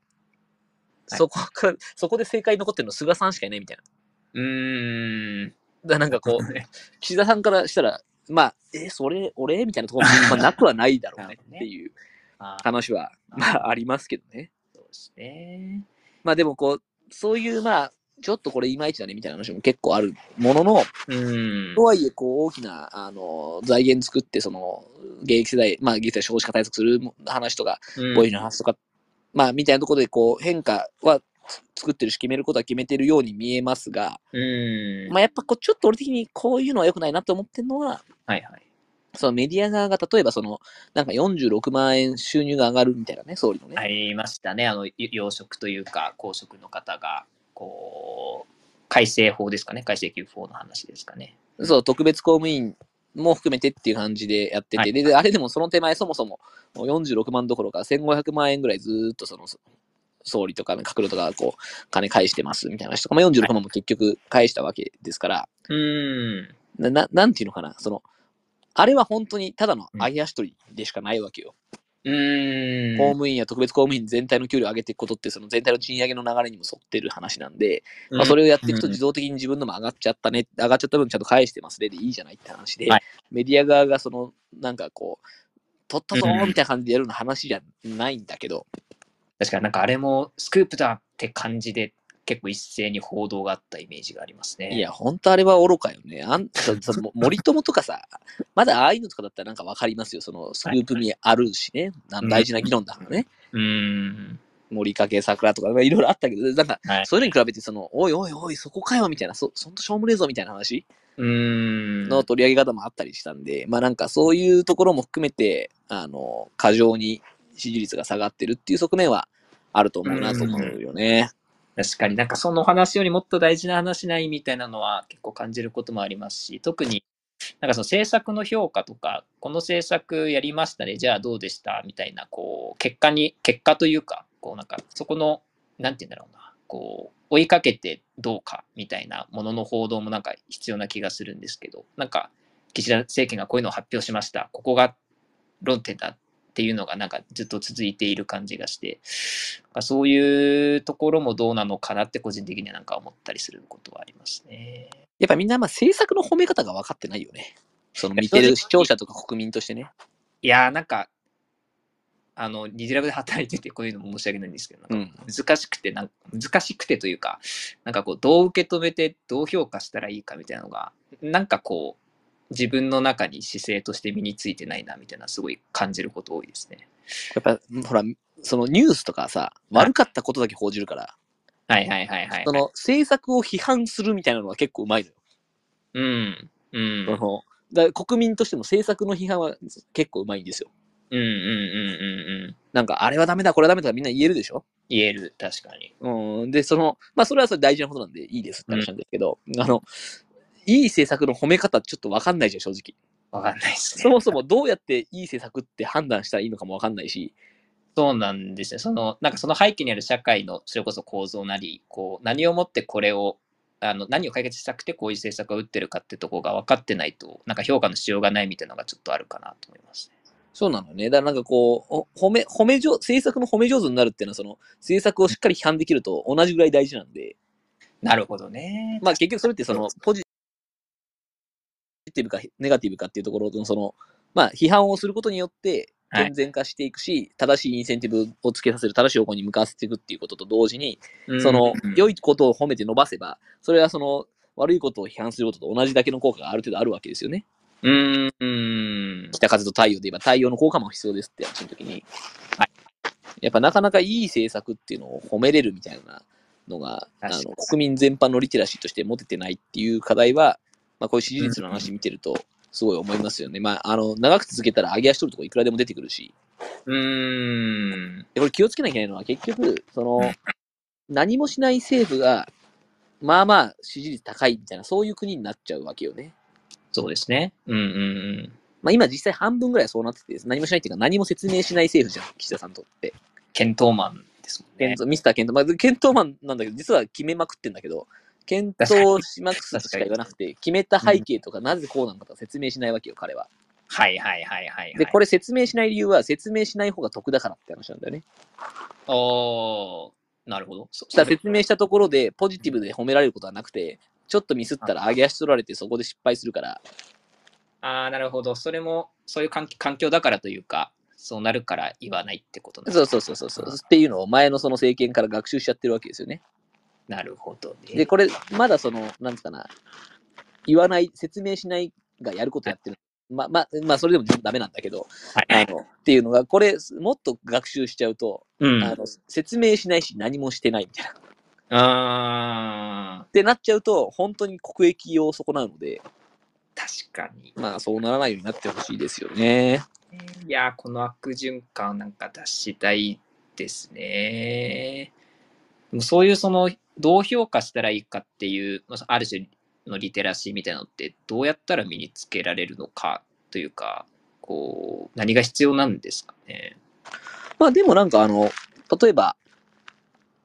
[1.16, 3.82] そこから、 そこで正解残ってるの菅さんしかいないみたいな。
[4.34, 5.54] うーん。
[5.86, 6.54] だなんかこう、
[7.00, 11.92] 岸田さんからしたら、まあ、え、それ、俺みたいなところも、まあ、なくはないだろうねっていう
[12.38, 14.50] 話は、まあ、ありますけどね。
[14.74, 15.82] そうですね。
[16.22, 21.82] まあでもこう、そういう、まあ、ちょっとこれいまいちだねみたいな話も結構あるものの、うーんと。
[21.82, 24.84] はいえ、こう、大きな、あの、財源作って、その、
[25.22, 28.76] 現役世代、まあ、現役世代少子化対策する話とか、うん防衛費の話とか、
[29.34, 31.20] まあ、みたいなところで、こう、変化は
[31.76, 35.12] 作ってるし、決めることは決めてるように見えますが、うーん。
[35.12, 38.62] まあ、やっぱこう、ちょっと俺的にこういうのは良くないなと思ってるのは、はいはい。
[39.16, 40.60] そのメディア側が例えばその、
[40.94, 43.76] なんか46万円収入が上がるみたいなね、総理のね。
[43.76, 44.66] ありましたね。
[44.66, 48.54] あの、ゆ養殖というか、公職の方が、こう、
[48.88, 49.82] 改正法ですかね。
[49.82, 51.36] 改正給付法の話ですかね。
[51.60, 52.76] そう、特別公務員
[53.14, 56.40] も含めてっていう感じでやってて、はいでで、あれでもその手前そもそも
[56.74, 59.46] もう46万どころか1500万円ぐらいずーっとその、
[60.24, 66.48] 総理とか、ね、閣僚とかがこう、金返してますみたいな話とか、まあ、46万も結局返したわけですから、うーん。
[66.78, 68.02] な、ななんていうのかな、その、
[68.74, 71.54] あれは本当にただの揚げ足取りでしかないわけよ。
[71.72, 72.98] うーん。
[72.98, 78.92] 公務員や特別公務員全体の給料を上げていくことって、その全体の賃上げの流れにも沿ってる話なんで、まあ、それをやっていくとうん。
[78.92, 83.02] 自動的に自分のも上がっちゃったね、上がっちゃった分ちゃんと返してますねでいいじゃないって話で、はい。
[83.30, 85.26] メディア側がその、なんかこう、
[85.88, 88.66] 取ったぞみたいな感じでやるような話じゃないんだけど、
[89.38, 91.92] 確かになんかあれもスクープだって感じで
[92.24, 94.76] 結構一斉に報道があったイメージがありますね。
[94.76, 96.22] いや、ほんとあれは愚かよね。
[96.22, 98.02] あんた、さも森友とかさ、
[98.54, 100.22] まだああいうのとかだったらなんかわかりますよ。
[100.22, 101.92] そのスクープ味あるしね。
[102.12, 103.26] あの大事な議論だからね。
[103.52, 104.40] うーん。
[104.70, 107.06] 森かけ桜とか、まあいろいろあったけど、なんか、はい。
[107.06, 112.08] そういうのに比べて、その、おいおいおい、そこかよ、みたいな、そ、そんとしょうもねえぞ、みたいな話うーん。
[112.08, 117.22] の取り上げ方もあったりしたんで、まあなんかそういうところも含めて、あの、過剰に
[117.56, 119.28] 支持率が下がってるっていう側面は
[119.72, 121.30] あると思うなと思うよね。
[121.76, 127.04] 確かになんかその話よりもっと大事な話ないみたいなのは結構感じることもありますし、特に
[127.60, 135.42] なんかその政策の評価とか、この政策やりましたね、じゃあどうでしたみたいな、こう、結果に、結果というか、こうなんかそこの、
[135.78, 142.30] なんて言うんだろうな、こう、追いかけてどうかみたいなものの報道もなんか必要な気がするんですけど、なんか
[142.72, 144.48] 岸田政権がこういうのを発表しました。
[144.52, 144.94] ここが
[145.62, 146.16] 論点だ
[146.54, 149.00] っていうのがなんかずっと続いている感じがして、
[149.80, 154.88] そういうところもどうなのかなって個人的にはなんか思ったりすることはありますね。
[155.18, 157.56] やっぱみんなまあ政策の褒め方が分かってないよね。
[157.92, 159.90] その見てる視聴者とか国民としてね。
[160.42, 161.08] いやーなんか、
[162.36, 167.40] あの、ニジラブで働いててこういうのも申し訳ないんですけど、なんか難しくてなん、難しくてというか、
[167.82, 172.03] なんかこう、どう受け止めてどう評価したらいいかみたいなのが、なんかこう、
[172.50, 176.88] 自分の中に姿勢として身についてないなみたいなすごい感じること多いですね。
[177.34, 178.02] やっぱ、ほら、
[178.42, 181.16] そのニュースとかさ、悪かったことだけ報じるから、
[181.68, 185.14] はいはいはいはい、その政策を批判するみたいなのは結構うまいのよ。
[185.94, 186.50] うん。
[186.72, 187.06] うん。
[187.06, 189.56] そのだ国民としても政策の批判は
[189.92, 190.70] 結構うまいんですよ。
[191.10, 192.56] うんうんうんうんうん。
[192.72, 194.64] なんか、あれはダメだ、これはダメだみんな言えるでしょ？
[194.88, 195.94] 言える、確かに。
[196.00, 196.50] うん。
[196.50, 199.82] で、その、まあ、それはそれ大事なことなんでいいですって話なんですけど、あの、
[200.66, 202.96] いい政策の褒め方ちょっとわかんないじゃん、正直。
[203.30, 204.02] わかんないですね。
[204.02, 207.34] そもそもどうやっていい政策って判断したらいいのかもわかんないし、
[207.96, 208.78] そうなんですね。
[208.78, 213.38] その、なんかその背景にある社会の、それこそ構造なり、こう、何をもってこれを、
[213.80, 220.16] あの、何を解決したくてこういう政策を打ってるかってとこが分かってないと、なんか評価のしようがないみたいなのがちょっとあるかなと思いますね。
[220.52, 221.10] そうなのよね。
[221.10, 227.36] だからなんかこう、お褒め、褒め上、政策の褒め上手になるっていうのは、その、政策をしっかり批判できると同じぐらい大事なんで、
[228.02, 228.98] なるほどね。
[229.02, 230.23] まあ結局それってその、ポジ
[232.14, 233.94] ティブかネガティブかっていうところの、その、
[234.34, 241.00] まあ批判をすることによって、はい健全化していくし、正しいインセンティブをつけさせる、正しい方向に向かわせていくっていうことと同時に、
[241.42, 242.12] その、良い。
[242.12, 247.44] いことを褒めて伸ばせば、それはその、悪いことを批判することと同じだけの効果がある程度あるわけですよね。
[247.82, 249.30] うーん。
[249.32, 252.04] 北風と太陽で言えば太陽の効果も必要ですって話の時に、
[252.56, 252.70] はい
[253.40, 256.22] やっぱなかなかいい政策っていうのを褒めれるみたいな
[256.66, 260.58] のが、あの国民全般のリテラシーとして持ててないっていう課題は、
[261.04, 262.34] まあ、こういう支持率の話見てると、
[262.72, 263.60] すごい思いますよね。
[263.60, 266.32] まあ、あの、長く続けたら上げ足取るとこいくらでも出てくるし、
[266.86, 268.26] うーん。
[268.32, 270.32] でこれ気をつけなきゃいけないのは結局、その、
[271.10, 272.48] 何もしない政府が、
[273.20, 276.32] まあまあ支持率高いみたいな、そういう国になっちゃうわけよね。
[276.92, 277.52] そうですね。
[277.66, 277.88] うんうんう
[278.44, 278.52] ん。
[278.82, 283.12] まあ今実際半分ぐらいそうなってて、何もしないっていうか何も説明しない政府じゃん、岸田さんにとって。
[283.52, 288.06] 検討マンですもんねミスターケント、まあ、ケントマンなんだけど、実は決めまくってんだけど、
[288.46, 293.48] 検討しまくすとしか言わなくて、決めた背景とか、なぜこうなのかとか説明しないわけよ、彼は。
[293.88, 294.94] はいはいはいはい、はい。
[294.94, 298.22] で、これ説明しない理由は、説明しない方が得だからって話なんだよね。
[299.06, 300.10] おー
[300.46, 300.88] なるほど。
[300.92, 306.80] そだから説明したところで、ポジティブで褒められることはなくて、ちょっとミスったら上げ足取られてそこで失敗するから、
[307.80, 308.54] ああ、なるほど。
[308.54, 313.66] それも、そういう環環境だからというか、そうなるから言わないってことそうそうそうそう。
[313.74, 316.40] っていうのを前のその政権から学習しちゃってるわけですよね。
[317.08, 317.94] なるほどね。
[317.94, 319.66] で、これ、まだその、なんつうかな、
[320.66, 322.98] 言わない、説明しないがやることやってる。
[323.30, 328.82] ま、ま、まあ、それでもダメなんだけど、はい、あの、っていうのが、これ、もっと学習しちゃうと、うん。
[328.82, 331.10] あの、説明しないし何もしてないみたいな。
[331.10, 331.14] っ
[331.70, 336.10] あてなっちゃうと、本当に国益を損なうので、ー
[336.74, 337.52] 確かに。
[337.56, 339.82] まあ、そうならないようになってほしいですよね。
[340.46, 343.18] いやー、この悪循環をなんか脱したい
[343.56, 345.12] ですね。
[345.94, 349.48] でもそういうその、どう評価したらいいかっていう、まあある種
[349.86, 354.04] のリテラシーみたいなのって、どうやったら身につけられるのかというか、
[354.40, 356.76] こう、何が必要なんですかね？
[357.60, 358.50] まあ、でもなんかあの、
[359.00, 359.36] 例えば、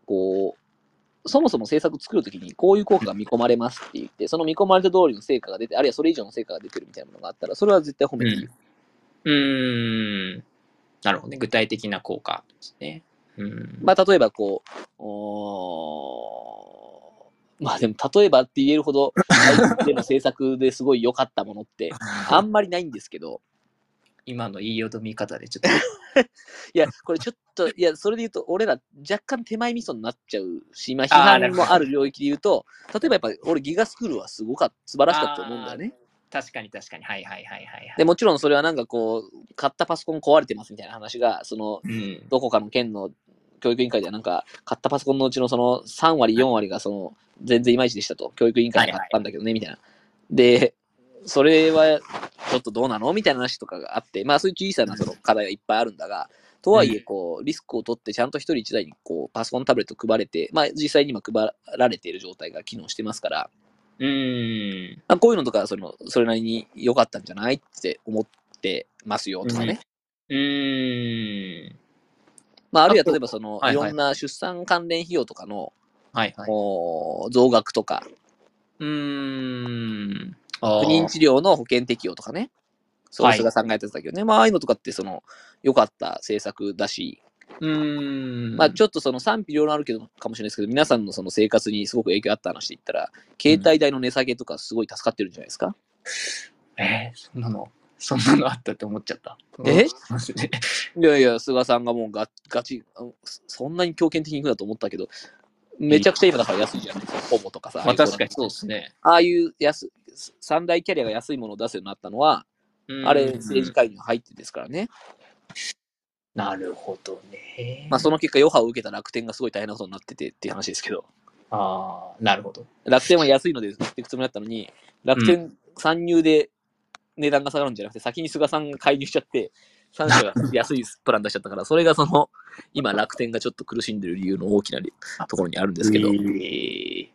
[0.05, 0.55] こ
[1.25, 8.51] う、そもそも政策作るときにこういう効果が見込まれますって言って、その見込まれた通りの成果が出て、あるいはそれ以上の成果が出てるみたいなものがあったら、それは絶対褒めていいよ。
[9.23, 10.43] うーん。
[11.01, 11.37] なるほどね。
[11.37, 13.01] 具体的な効果ですね。
[13.39, 13.79] うん。
[13.81, 14.63] まあ、例えばこ
[14.99, 15.03] う、
[17.63, 19.13] まあでも、例えばって言えるほど、
[19.85, 21.89] での政策ですごい良かったものって、
[22.29, 23.41] あんまりないんですけど、
[24.25, 25.69] 今の言いよどみ方でちょっと。
[26.73, 35.95] いや、これちょっと、いや、それで言うと、俺ら若干手前味噌になっちゃうし、まあ、批判もある領域で言うと、例えばやっぱり俺ギガスクールはすごかった、素晴らしかったと思うんだよね。
[36.31, 37.03] 確かに確かに。
[37.03, 37.95] はいはいはいはい、はい。
[37.97, 42.29] で、もちろんそれはなんかこう、買ったパソコン壊れてますみたいな話が、その、うん。
[42.29, 43.09] どこかの県の
[43.59, 48.31] 教育委員会ではなんか、買ったパソコンのうちのその3割、4割がその、全然いまいちでしたと。
[48.35, 49.77] 教育委員会が買ったんだけどね、みたいな。
[50.31, 50.73] で、
[51.25, 51.99] それは
[52.51, 56.29] ちょっとどうなのみたいな話とかがあって、まあそういう小さなその課題がいっぱいあるんだが、
[56.61, 63.49] とはいえ、こう、リスクを取ってちゃんと一人一台にこう、パソコン、タブレット配れて、まあ実際に今配られている状態が機能してますから、
[63.99, 65.03] うーん。
[65.07, 68.25] まあこういうのとか、その、それなりに良かったんじゃないって思っ
[68.61, 69.79] てますよとかね。
[70.29, 71.75] うーん。
[72.71, 75.73] まあ、あるいは例えばその、はいはいいろんな出産関連費用とかの、
[76.13, 76.49] はいはい。
[76.49, 78.03] もう増額とか、
[78.79, 80.35] うーん。
[80.61, 82.51] あ不妊治療の保険適用とかね。
[83.11, 84.23] そう、はい菅さんがやってたけどね。
[84.23, 85.23] まあ、ああいうのとかって、その、
[85.63, 87.21] 良かった政策だし、
[87.59, 88.55] うーん。
[88.55, 93.11] まあ、ちょっとその賛否両論あるけど、かもしれないですけど、皆さんのその生活にすごく影響あった話で言ったら、
[93.41, 95.75] 携帯代の値下げとかすごい助かってるんじゃないですか？
[96.77, 97.67] えーそんなの、
[97.99, 99.37] そんなのあったって思っちゃった。
[99.65, 102.83] えいやいや、菅さんがもうガガチ、
[103.47, 105.09] そんなに強権的にいくんだと思ったけど、
[105.77, 107.83] めちゃくちゃ今だから安いじゃないですか、ほぼとかさ。
[107.85, 108.93] まあ確かにそうですね。
[109.01, 109.89] ああいう安、
[110.39, 112.45] 三大キャリアが安いものを出すようになったのは、
[113.05, 114.87] あれ、政治介入入ってですからね。
[116.35, 117.87] なるほどね。
[117.89, 121.03] まあ、その結果、余波を受けた楽天がすごい大変なことになっててっていう話ですけど、
[121.51, 122.65] ああ、なるほど。
[122.85, 124.71] 楽天は安いので売っていくつもりだったのに、
[125.03, 126.49] 楽天参入で
[127.19, 129.51] 値段が下がるんじゃなくて、先に菅さんが介入しちゃって、
[129.93, 132.29] 3社が安いプラン出しちゃったから、それがその、
[132.73, 134.93] 今、楽天がちょっと苦しんでる理由の大きなり
[135.27, 137.09] ところにあるんですけど、えー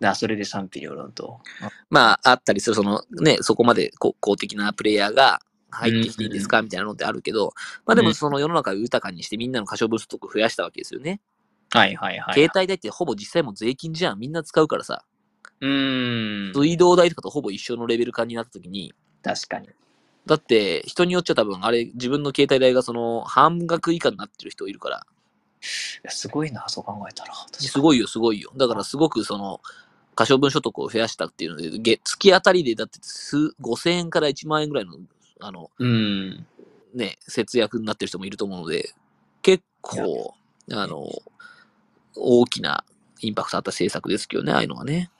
[0.00, 1.40] あそれで賛否両論と。
[1.90, 5.40] まあ、あったりする、そのね、そこまでこ公的なプレイヤーが
[5.70, 7.52] 入ってきていいんですかみたいなのってあるけど、
[7.84, 11.20] まあでうんもその世の中を豊かにしてみんなの可処分所得を増やしたわけですよね。
[11.70, 12.34] はいはいはい。
[12.34, 14.18] 携帯代ってほぼ実際もう税金じゃん。
[14.18, 15.04] みんな使うからさ。
[15.60, 16.52] うーん。
[16.54, 19.68] 水道代とかとほぼ一緒のレベル感になった時に、確かに。
[20.26, 25.06] だって人によっちゃ多分あれ自分の携帯代がその半額以下になってる人いるから、
[25.60, 27.34] いやすごいな、そう考えたら。
[27.52, 28.52] すごいよすごいよ。
[28.56, 29.60] だからすごくその、
[30.14, 34.92] 可処分所得を増やしたっていうので、月月当たりでだって数5000円から1万円ぐらいの、
[35.40, 36.46] あの、うん。
[36.94, 38.90] ね、節約になってる人もいると思うので、
[39.42, 40.34] 結構、
[40.72, 41.06] あの、
[42.16, 42.84] 大きな
[43.20, 45.10] インパクトあった政策ですけどね、ああいうのはね。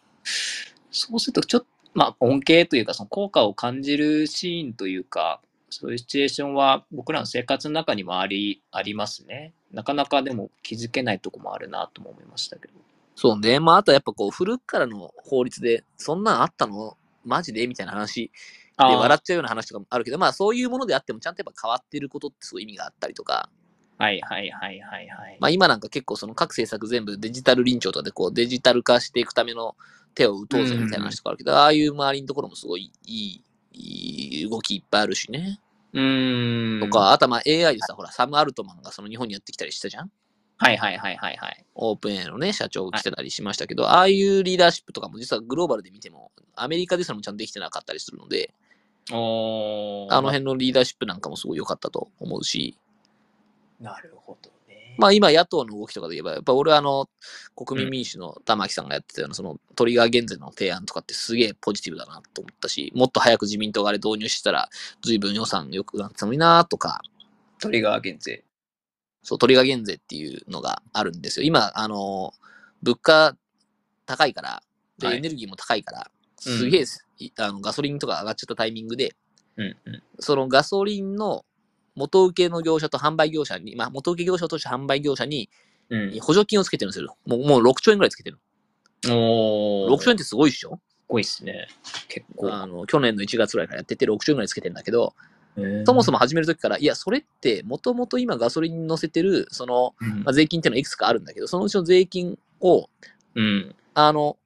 [0.90, 5.40] そうすると、ちょっと、まあ、恩恵というか、その効果を感じるシーンというか、
[5.70, 9.52] そういうシチュエーションは僕らの生活の中にもあり、ありますね。
[9.72, 12.74] なかなかでも気づけないとこもあるなとも思いましたけど。
[13.16, 13.60] そうね。
[13.60, 16.96] まあ、あとはやっぱこう、古くからの法律で、そんなんあったの？
[17.24, 17.66] マジで？
[17.66, 18.30] みたいな話
[18.78, 23.50] で笑っちゃうような話とかもあるけど、まあ、そういうものであっても、ちゃんとやっぱ変わってることってすごい意味があったりとか、
[23.98, 25.36] はいはいはいはいはい。
[25.40, 29.76] まあ、今なんか結構その各政策全部デジタル臨調とかでこう、デジタル化していくための
[30.18, 33.42] 手を打とうぜみたいな話とかあるけど、ああいう周りのところもすごいいい、
[33.72, 35.60] いい動きいっぱいあるしね。
[35.92, 36.80] うーん。
[36.80, 40.10] とか、あとはまあ AI でさ、ほら、サム・アルトマンがその日本にやってきたりしたじゃん？
[40.58, 41.64] はいはいはいはいはい。
[41.76, 48.52] オープン A のね、社長が来てたりしましたけど、ああいうリーダーシップとかも実はグローバルで見ても、アメリカでさえもちゃんとできてなかったりするので、
[49.10, 52.76] あの辺のリーダーシップなんかもすごい良かったと思うし、
[53.80, 54.17] なるほどね。
[54.98, 57.08] まあ今野党の動きとかで言えば、やっぱ俺はあの、
[57.54, 64.68] 国民民主の玉木さんがやってたような、そのトリガー減税の提案とかってすげえポジティブだなと思ったし、もっと早く自民党があれ導入したら、
[65.02, 67.00] 随分予算良くなったのになとか、
[67.60, 68.44] トリガー減税。
[69.22, 71.46] そう、トリガー減税っていうのがあるんですよ。
[71.46, 72.34] 今、あの、
[72.82, 73.36] 物価
[74.04, 74.62] 高いから、
[74.98, 76.10] で、はいエネルギーも高いから、
[76.46, 76.84] うんすげえ、
[77.18, 79.14] いあのガソリンとか上がっちゃったタイミングで、
[79.56, 80.02] うんうん。
[80.18, 81.44] そのガソリンの
[81.98, 85.50] 元請けの業者と販売業者に、まあ、元請け業者として販売業者に
[85.90, 86.18] うん。
[86.20, 87.16] 補助金をつけてるんですよ。
[87.26, 88.38] もうもう6兆円ぐらいつけてる。
[89.08, 89.94] おー。
[89.94, 90.78] 6兆円ってすごいっしょ？
[91.08, 91.66] ごいっすね。
[92.08, 92.52] 結構。
[92.52, 95.14] あの去年の1月ぐらいからやってて6兆円ぐらいつけてるんだけど、
[95.56, 102.88] そそもそも始めるときから、いや、それってもともと今ガソリンに乗せてる、その、うんまあ、税金っていうのはいくつかあるんだけど、そのうちの税金を、
[103.34, 103.74] うん。
[103.94, 104.36] あの、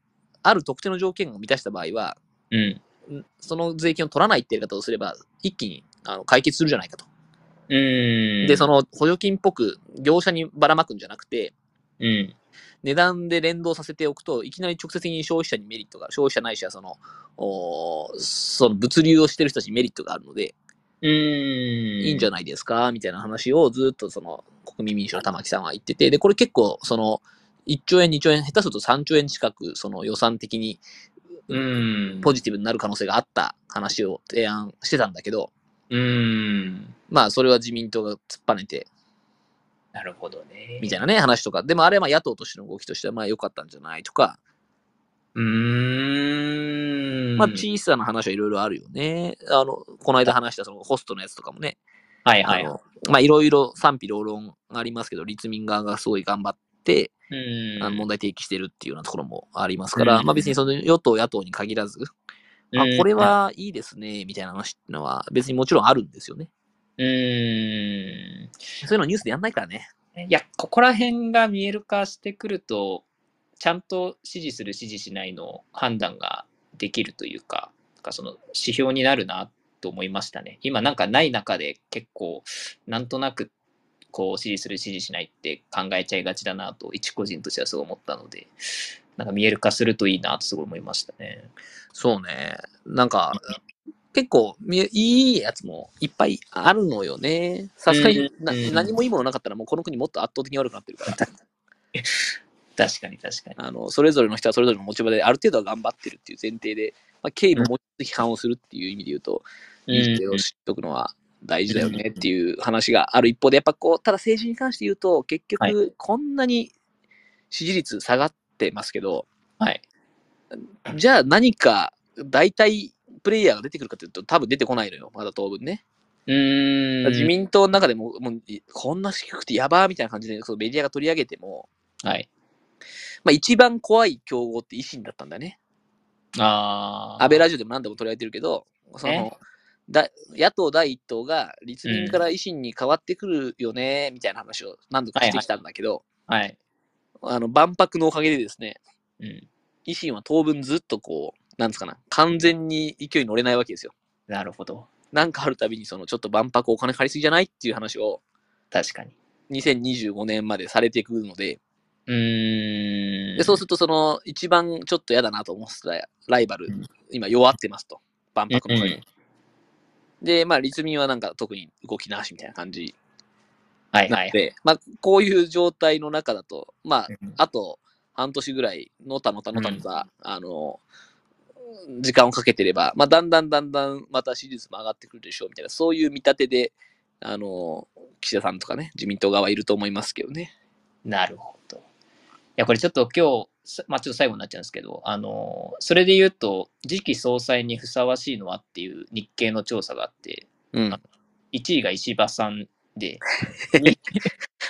[0.42, 2.16] ある特定の条件を満たした場合は、
[2.50, 2.80] うん。
[3.12, 7.05] んその税金を取らないってやり方をすれば、一気にあの解決するじゃないかと。
[7.68, 8.46] うん。
[8.46, 11.54] で、その補助金っぽく業者にばらまくんじゃなくて、
[12.00, 12.34] うん。
[12.82, 16.96] 値段で連動させておくと、いきなり直接的に消費者にメリットが、消費者ないしはその、
[17.36, 20.54] おーその物流をしてる人たちにメリットがあるので、
[21.00, 21.10] うん。
[21.10, 27.22] いいんじゃないないですかみたいな話をずっとその国民民主の玉木さんは言ってて、で、これ結構その
[27.66, 30.80] 1兆円、2兆円、下手すると3兆円近くその予算的に
[31.48, 32.20] うん。
[32.22, 35.52] ポジティブになる可能性があった話を提案してたんだけど、
[35.93, 36.95] うん。
[37.11, 38.86] まあそれは自民党が突っぱねて
[39.93, 40.78] なるほどね。
[40.80, 44.38] みたいなね話とか、でもあれはまあ野党としての動きとしてはまあ良かったんじゃないとか、
[45.34, 47.36] うーん。
[47.36, 49.36] まあ小さな話はいろいろあるよね。
[49.49, 51.76] あの、この間話したそのホストのやつとかもね、
[52.24, 52.64] はいはい。
[52.64, 57.34] あのまあいろいろ賛否両論ありますけど、立民側がすごい頑張って、う
[57.80, 57.82] ん。
[57.82, 61.99] あの問題提起してるっていうようなところもありますから、うんまあ別にその与党、野党に限らず、
[62.75, 66.49] あうんこれはいいですね、みたいな話っていうのは別にもちろんあるんですよね。
[66.99, 68.51] うーん。
[68.87, 69.89] そういうのニュースでやんないからね。
[70.16, 73.05] いや、ここら辺が見える化してくると、
[73.59, 76.45] ちゃんと支持する、支持しないの判断が
[76.77, 77.70] できるというか、
[78.03, 79.51] かその指標になるな
[79.81, 80.59] と思いましたね。
[80.62, 82.43] 今なんかない中で結構、
[82.87, 83.51] なんとなく
[84.11, 88.47] こう支持する、支持しないって考えちゃいがちだなと、一個人としてはそう思ったので、
[89.23, 91.45] なんか見える化するといいなとすごい思いましたね。
[91.93, 92.57] そうね。
[92.85, 93.33] なんか、
[94.12, 97.70] 結構みいいやつもいっぱいあるのよね。
[97.77, 101.16] さすがに何もいいものなかったらもうこの国もっと圧倒的に悪くなってるから。
[102.77, 103.57] 確かに確かに。
[103.59, 109.43] あの、それぞれの人はそれぞれの持ち場である程度は頑張ってるっていう前提で、まあ、経緯も批判をするっていう意味で言うと、
[109.87, 111.14] いい手を知っとくのは
[111.45, 116.73] 大事だよねっていう話がある一方で、やっぱこう、ただ政治に関して言うと、結は局、こんなに
[117.51, 118.35] 支持率下がっ
[118.70, 119.26] てますけど、
[119.58, 119.82] はい。
[120.96, 121.92] じゃあ何か
[122.26, 122.90] 代替
[123.22, 125.84] プレイヤーが出てくるかというと、多分出てこないのよ、まだ当分ね。
[126.26, 127.10] うーん。
[127.10, 131.68] 自民党の中でも、もういこんな低くてやばーみたいな感じでそのメディアが取り上げても、
[132.02, 132.28] はい。
[133.24, 135.58] まあ、一番怖い競合って維新だったんだね。
[136.38, 137.22] ああ。
[137.22, 139.18] 安倍ラジオでも何度も取り上げてるけど、そえ？
[139.18, 139.38] の
[139.90, 146.56] だ野党第一党が立民から維新に変わってくるよね、みたいな話を何度かしてきたんだけど、はい。
[147.23, 148.77] あの万博のおかげでですね、
[149.20, 149.49] うん。
[149.87, 153.93] 維新は当分ずっとこう、なんですかな、完全に勢いに乗れないわけですよ。
[154.27, 154.87] なるほど。
[155.12, 158.20] なんかあるたびに、そのちょっと万博お金借りすぎじゃないっていう話を
[158.70, 159.11] 確かに。
[159.51, 161.61] 2025年までされていくので、
[162.07, 163.37] うーん。
[163.37, 168.01] でそうすると、その一番ちょっと嫌だなと思ってたライバル、うん今弱ってますと、
[168.35, 169.03] 万博のおかげでうん
[170.23, 172.95] で、まあ、立民はなんか特に動きなしみたいな感じ
[173.93, 174.55] はいはい。
[174.64, 177.78] まあ、こういう状態の中だと、まあ、うんあと
[178.14, 180.80] 半年ぐらい、のたのたのたのた、あの、
[182.01, 186.72] 時間をかけてれば、まあ、だんだんだんだんまた支持率も上がってくるでしょうみたいな、そういう見立てで、
[187.20, 187.88] あの、
[188.20, 190.55] 岸田さんとかね、自民党側いると思いますけどね。
[191.05, 191.78] なるほど。
[191.78, 191.80] い
[192.57, 200.90] や、これちょっと今日、さまあ、ちょっと最後になっちゃうんですけど、あの、それで言うと、次期総裁にふさわしいのはっていう日経の調査があって、うん。
[200.90, 200.99] も
[201.53, 202.66] 1位が石破さん
[202.97, 203.18] で、
[203.74, 203.97] う2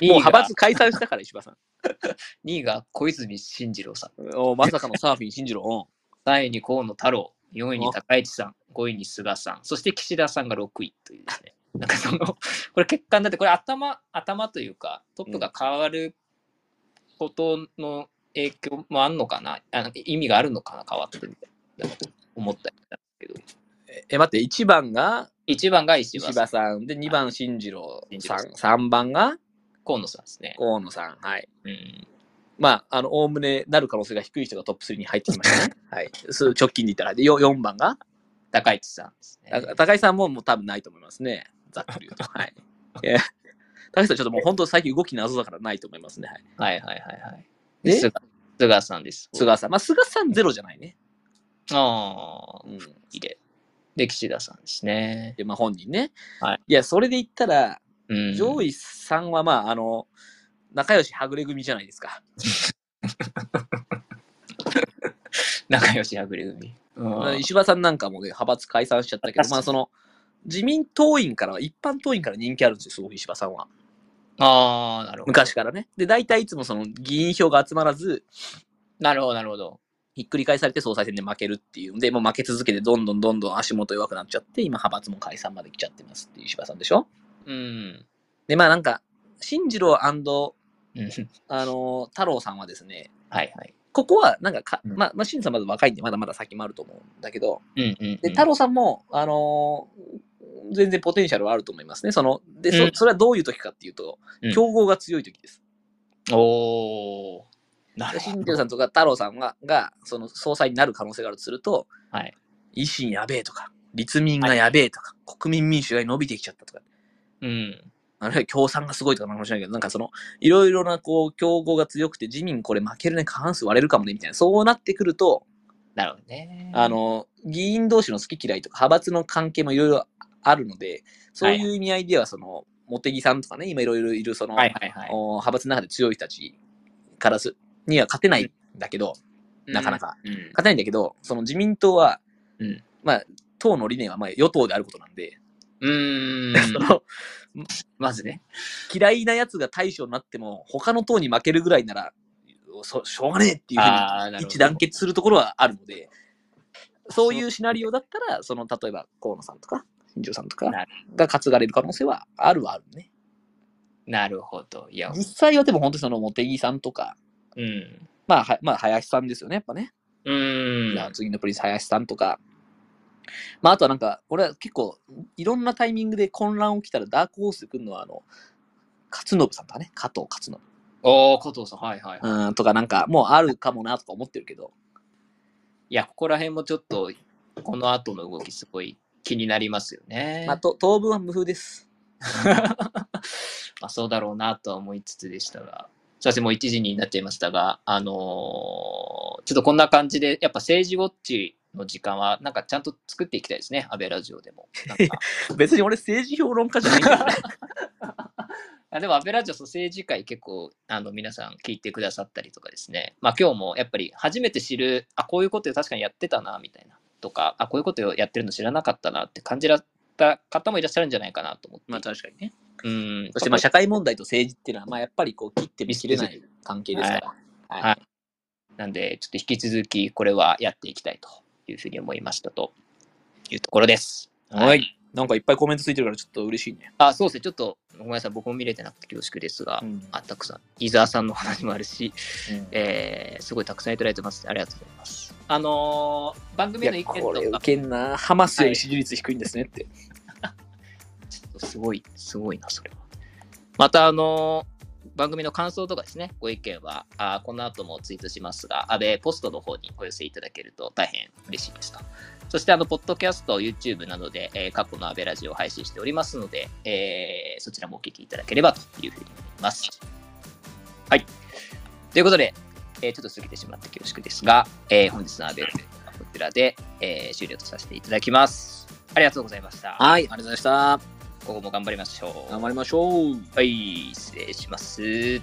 [0.01, 1.57] 位派が閥解散したから、石破さん。
[2.47, 5.89] 2位が小泉進次郎さん、おまさかのサーフィン信じろ。
[6.25, 11.55] 3位に河野太郎、4位に高市さん、5位に菅さん、そして岸田さんが6位というですね。
[11.75, 12.37] なんかその、こ
[12.77, 16.15] れ結果になって、これ頭、頭というか、トップが変わる
[17.19, 21.97] ことの影響もあんのかな、あの意味があるのかな、変わってみたいな。
[22.35, 23.35] 思ったりしたんですけど、
[24.11, 29.37] え、待って、1番が1番が石石破さん、破さんで、2番進次郎さ進次郎ん、3番が
[29.85, 30.55] 河野さんですね。
[30.59, 31.17] 河野さん。
[31.21, 31.49] はい。
[31.65, 32.07] うん、
[32.59, 35.75] まあ、あの、おおむねなる可能性が低い人がトップ3に入ってきましたね。
[35.91, 36.11] はい。
[36.31, 37.15] そう直近で言ったら。
[37.15, 37.99] で、よ4番が、
[38.51, 39.51] 高市さんですね。
[39.51, 41.45] た高井さんももう多分ないと思いますね。
[41.73, 42.25] ざっくり言うと。
[42.31, 42.55] はい。
[43.03, 43.17] え
[43.93, 46.29] 高井さんちょっともう本当最近動き謎だからないと思いますね。
[46.57, 46.81] はい。
[46.81, 47.47] はいはいはいはい。
[47.83, 47.99] で？
[47.99, 48.13] 菅
[48.59, 49.29] 菅さんです。
[49.33, 49.71] 菅さん。
[49.71, 50.97] まあ、菅さんゼロじゃないね。
[51.73, 52.75] ああう、ん。
[52.77, 52.79] い
[53.13, 53.39] いで。
[53.97, 55.35] で、岸田さんですね。
[55.37, 56.13] で、まあ本人ね。
[56.41, 56.61] はい。
[56.67, 60.07] いや、それで言ったら、うん、上位さんはまあ、あの、
[60.73, 62.23] 仲良しはぐれ組じゃないですか。
[65.69, 66.75] 仲良しはぐれ組。
[66.95, 69.91] うん石破さんなんかもね、派閥解散しちゃったけど、まあその、
[70.45, 73.67] 自民党員からは、一般党員から人気あるんですよ、すごく石破さんは。
[74.39, 75.29] ああ、なるほど。
[75.29, 75.89] 昔からね。
[75.97, 78.25] で、大体いつもその議員票が集まらず、
[78.99, 79.81] なるほど、なるほど。
[80.15, 87.07] ひっくり返されて総裁選で負けるっていうんで、もう負け続けてどんどんどんどん足元弱くなっちゃって、今派閥も解散まで来ちゃってますっていう石破さんでしょ
[87.47, 88.05] うん。
[88.47, 89.01] で、まあなんか、
[89.41, 91.09] 進次郎うん
[91.49, 93.75] あの、太郎さんはですね、はいはい。
[93.93, 98.17] ここはなんかか、うんまあ、まあ、新さんまだ若いんで、まだまだ先もあると思うんだけど、うんうん、うん。
[98.21, 100.33] で、太郎さんも、あのー
[100.75, 102.13] 全然ポテンシャルはあると思いますね。
[102.13, 105.63] その、で、そうんそれはどういう時かっていうと、うん競合が強い時です。
[106.31, 107.43] おー。
[108.19, 112.35] 新庄さんとか太郎さんが、が、その総裁になる可能性があるとすると、はい。
[112.75, 116.81] 維新やべえとか、立民がやべえとか、国民民主が伸びてきちゃったとか、
[117.43, 117.93] うん。
[118.19, 125.45] あるいは共産がすごいとかなんかもしれないけど、なんかその、いろいろなこう、競合が強くて、自民これ負けるね、過半数割れるかもね、みたいな、そうなってくると、
[125.95, 126.71] なるほどね。
[126.75, 130.07] あ、の、議員同士の好き嫌いとか、派閥の関係もいろいろ
[130.43, 135.09] あるので、そういう意味合いでは、その、茂木さんとかね、今いろいろいる、その、はいはいはい。
[135.13, 136.59] お派閥の中で強い人たち
[137.19, 137.57] からす
[137.87, 139.15] には勝てないんだけど、
[139.67, 140.17] なかなか。
[140.25, 140.33] うん。
[140.33, 142.21] 勝てないんだけど、その自民党は、
[142.59, 143.25] うんまあ、
[143.59, 145.39] 党の理念はまあ与党であることなんで、
[145.81, 146.63] うーん。
[146.73, 147.03] その
[147.99, 148.41] まずね。
[148.93, 152.13] 嫌いなやつが大将になっても、他の党に負けるぐらいなら、
[152.83, 154.39] そしょうがねえっていうふなるほど。
[154.39, 156.09] に一致団結するところはあるので、
[157.11, 163.11] そういうシナリオだったら、その例えば河野さんとか、新庄さんとかなが担がれる可能性はあるはあるね。
[164.07, 164.89] なるほど。
[164.91, 167.17] いや、実際はでも本当にその茂木さんとか、
[167.57, 168.09] うん。
[168.27, 169.93] まあ、はまあ、林さんですよね、やっぱね。
[170.25, 170.95] うーん。
[170.95, 172.39] じゃあ次のプリンス林さんとか、
[173.61, 174.99] まあ、あとはなんか、俺は結構、
[175.37, 178.23] いろんなタイミングで混乱起きたらダークホースで来るのは、あの、
[179.11, 180.57] 勝信さんとかね、加藤勝信。
[181.03, 182.47] おー、加藤さん、はいはい、はい。
[182.49, 184.73] うん、とかなんか、もうあるかもなとか思ってるけど。
[185.89, 187.13] いや、ここら辺もちょっと、
[187.63, 190.45] この後の動きすごい気になりますよね。
[190.47, 191.89] まあ、と当分は無風です。
[193.81, 195.89] まあそうだろうなとは思いつつでしたが、
[196.23, 204.69] すいません、もう1時になっちゃいましたが、あのーちょっとこんな感じで、やっぱ政治ウォッチの時間は、なんかちゃんと作っていきたいですね、安倍ラジオでも。
[205.57, 207.35] 別に俺政治評論家じゃないんだよね。
[208.95, 213.17] あでも、安倍ラジオ、政治界結構、あの、皆さん聞いてくださったりとかですね。
[213.21, 216.99] まあ、今日もやっぱり初めて知る、あ、こういうこと確かにやってたな、みたいな。
[217.21, 219.83] とか、あ、こういうことやってるの知らなかったなって感じられ
[220.17, 221.87] た方もいらっしゃるんじゃないかなと思って。
[221.89, 222.53] まあ確かにね。
[222.85, 223.31] うん。
[223.33, 227.35] そしてまあ社会問題と政治っていうのは、まあやっぱりこう切っても切れない関係ですから。
[227.69, 228.03] はいはい
[228.77, 231.29] なんで、ちょっと引き続き、これはやっていきたいと
[231.71, 232.73] いうふうに思いましたと
[233.51, 234.31] いうところです。
[234.51, 234.99] はい。
[235.13, 236.91] なんかいっぱいコメントついてるからちょっと嬉しいね。
[236.97, 237.41] あ、そうですね。
[237.43, 238.31] ちょっと、ごめんなさい。
[238.31, 240.61] 僕も見れてなくて恐縮ですが、うんあ、たくさん。
[240.79, 242.15] 伊沢さんの話もあるし、
[242.51, 244.49] うんえーすごいたくさんいただいてます。
[244.49, 245.35] ありがとうございます。
[245.49, 248.17] あのー番組への意見これとか、ウケんな。
[248.17, 249.87] ハマスより支持率低いんですねって。
[251.67, 252.97] すごい、すごいな、それは。
[253.79, 254.67] また、あの
[255.17, 261.99] 番組の感想とかですね、ご意見は、あこの後もツイートしますが、安倍ポストの方にお寄せいただけると大変嬉しいですと。
[262.49, 270.01] そして、あの、ポッドキャスト、YouTube などで、えー過去の安倍ラジオを配信しておりますので、えーそちらもお聞きいただければというふうに思います。
[271.09, 271.27] はい。
[272.13, 272.55] ということで、
[273.03, 278.87] えーちょっと過ぎてしまって恐縮ですが、えー本日の安倍ラジオはこちらで、えー終了とさせていただきます。
[279.15, 279.97] ありがとうございました。
[279.99, 281.22] はい、ありがとうございました。
[281.45, 282.51] 今後も頑張りましょう。
[282.51, 283.37] 頑張りましょう。
[283.55, 285.41] はい、失礼します。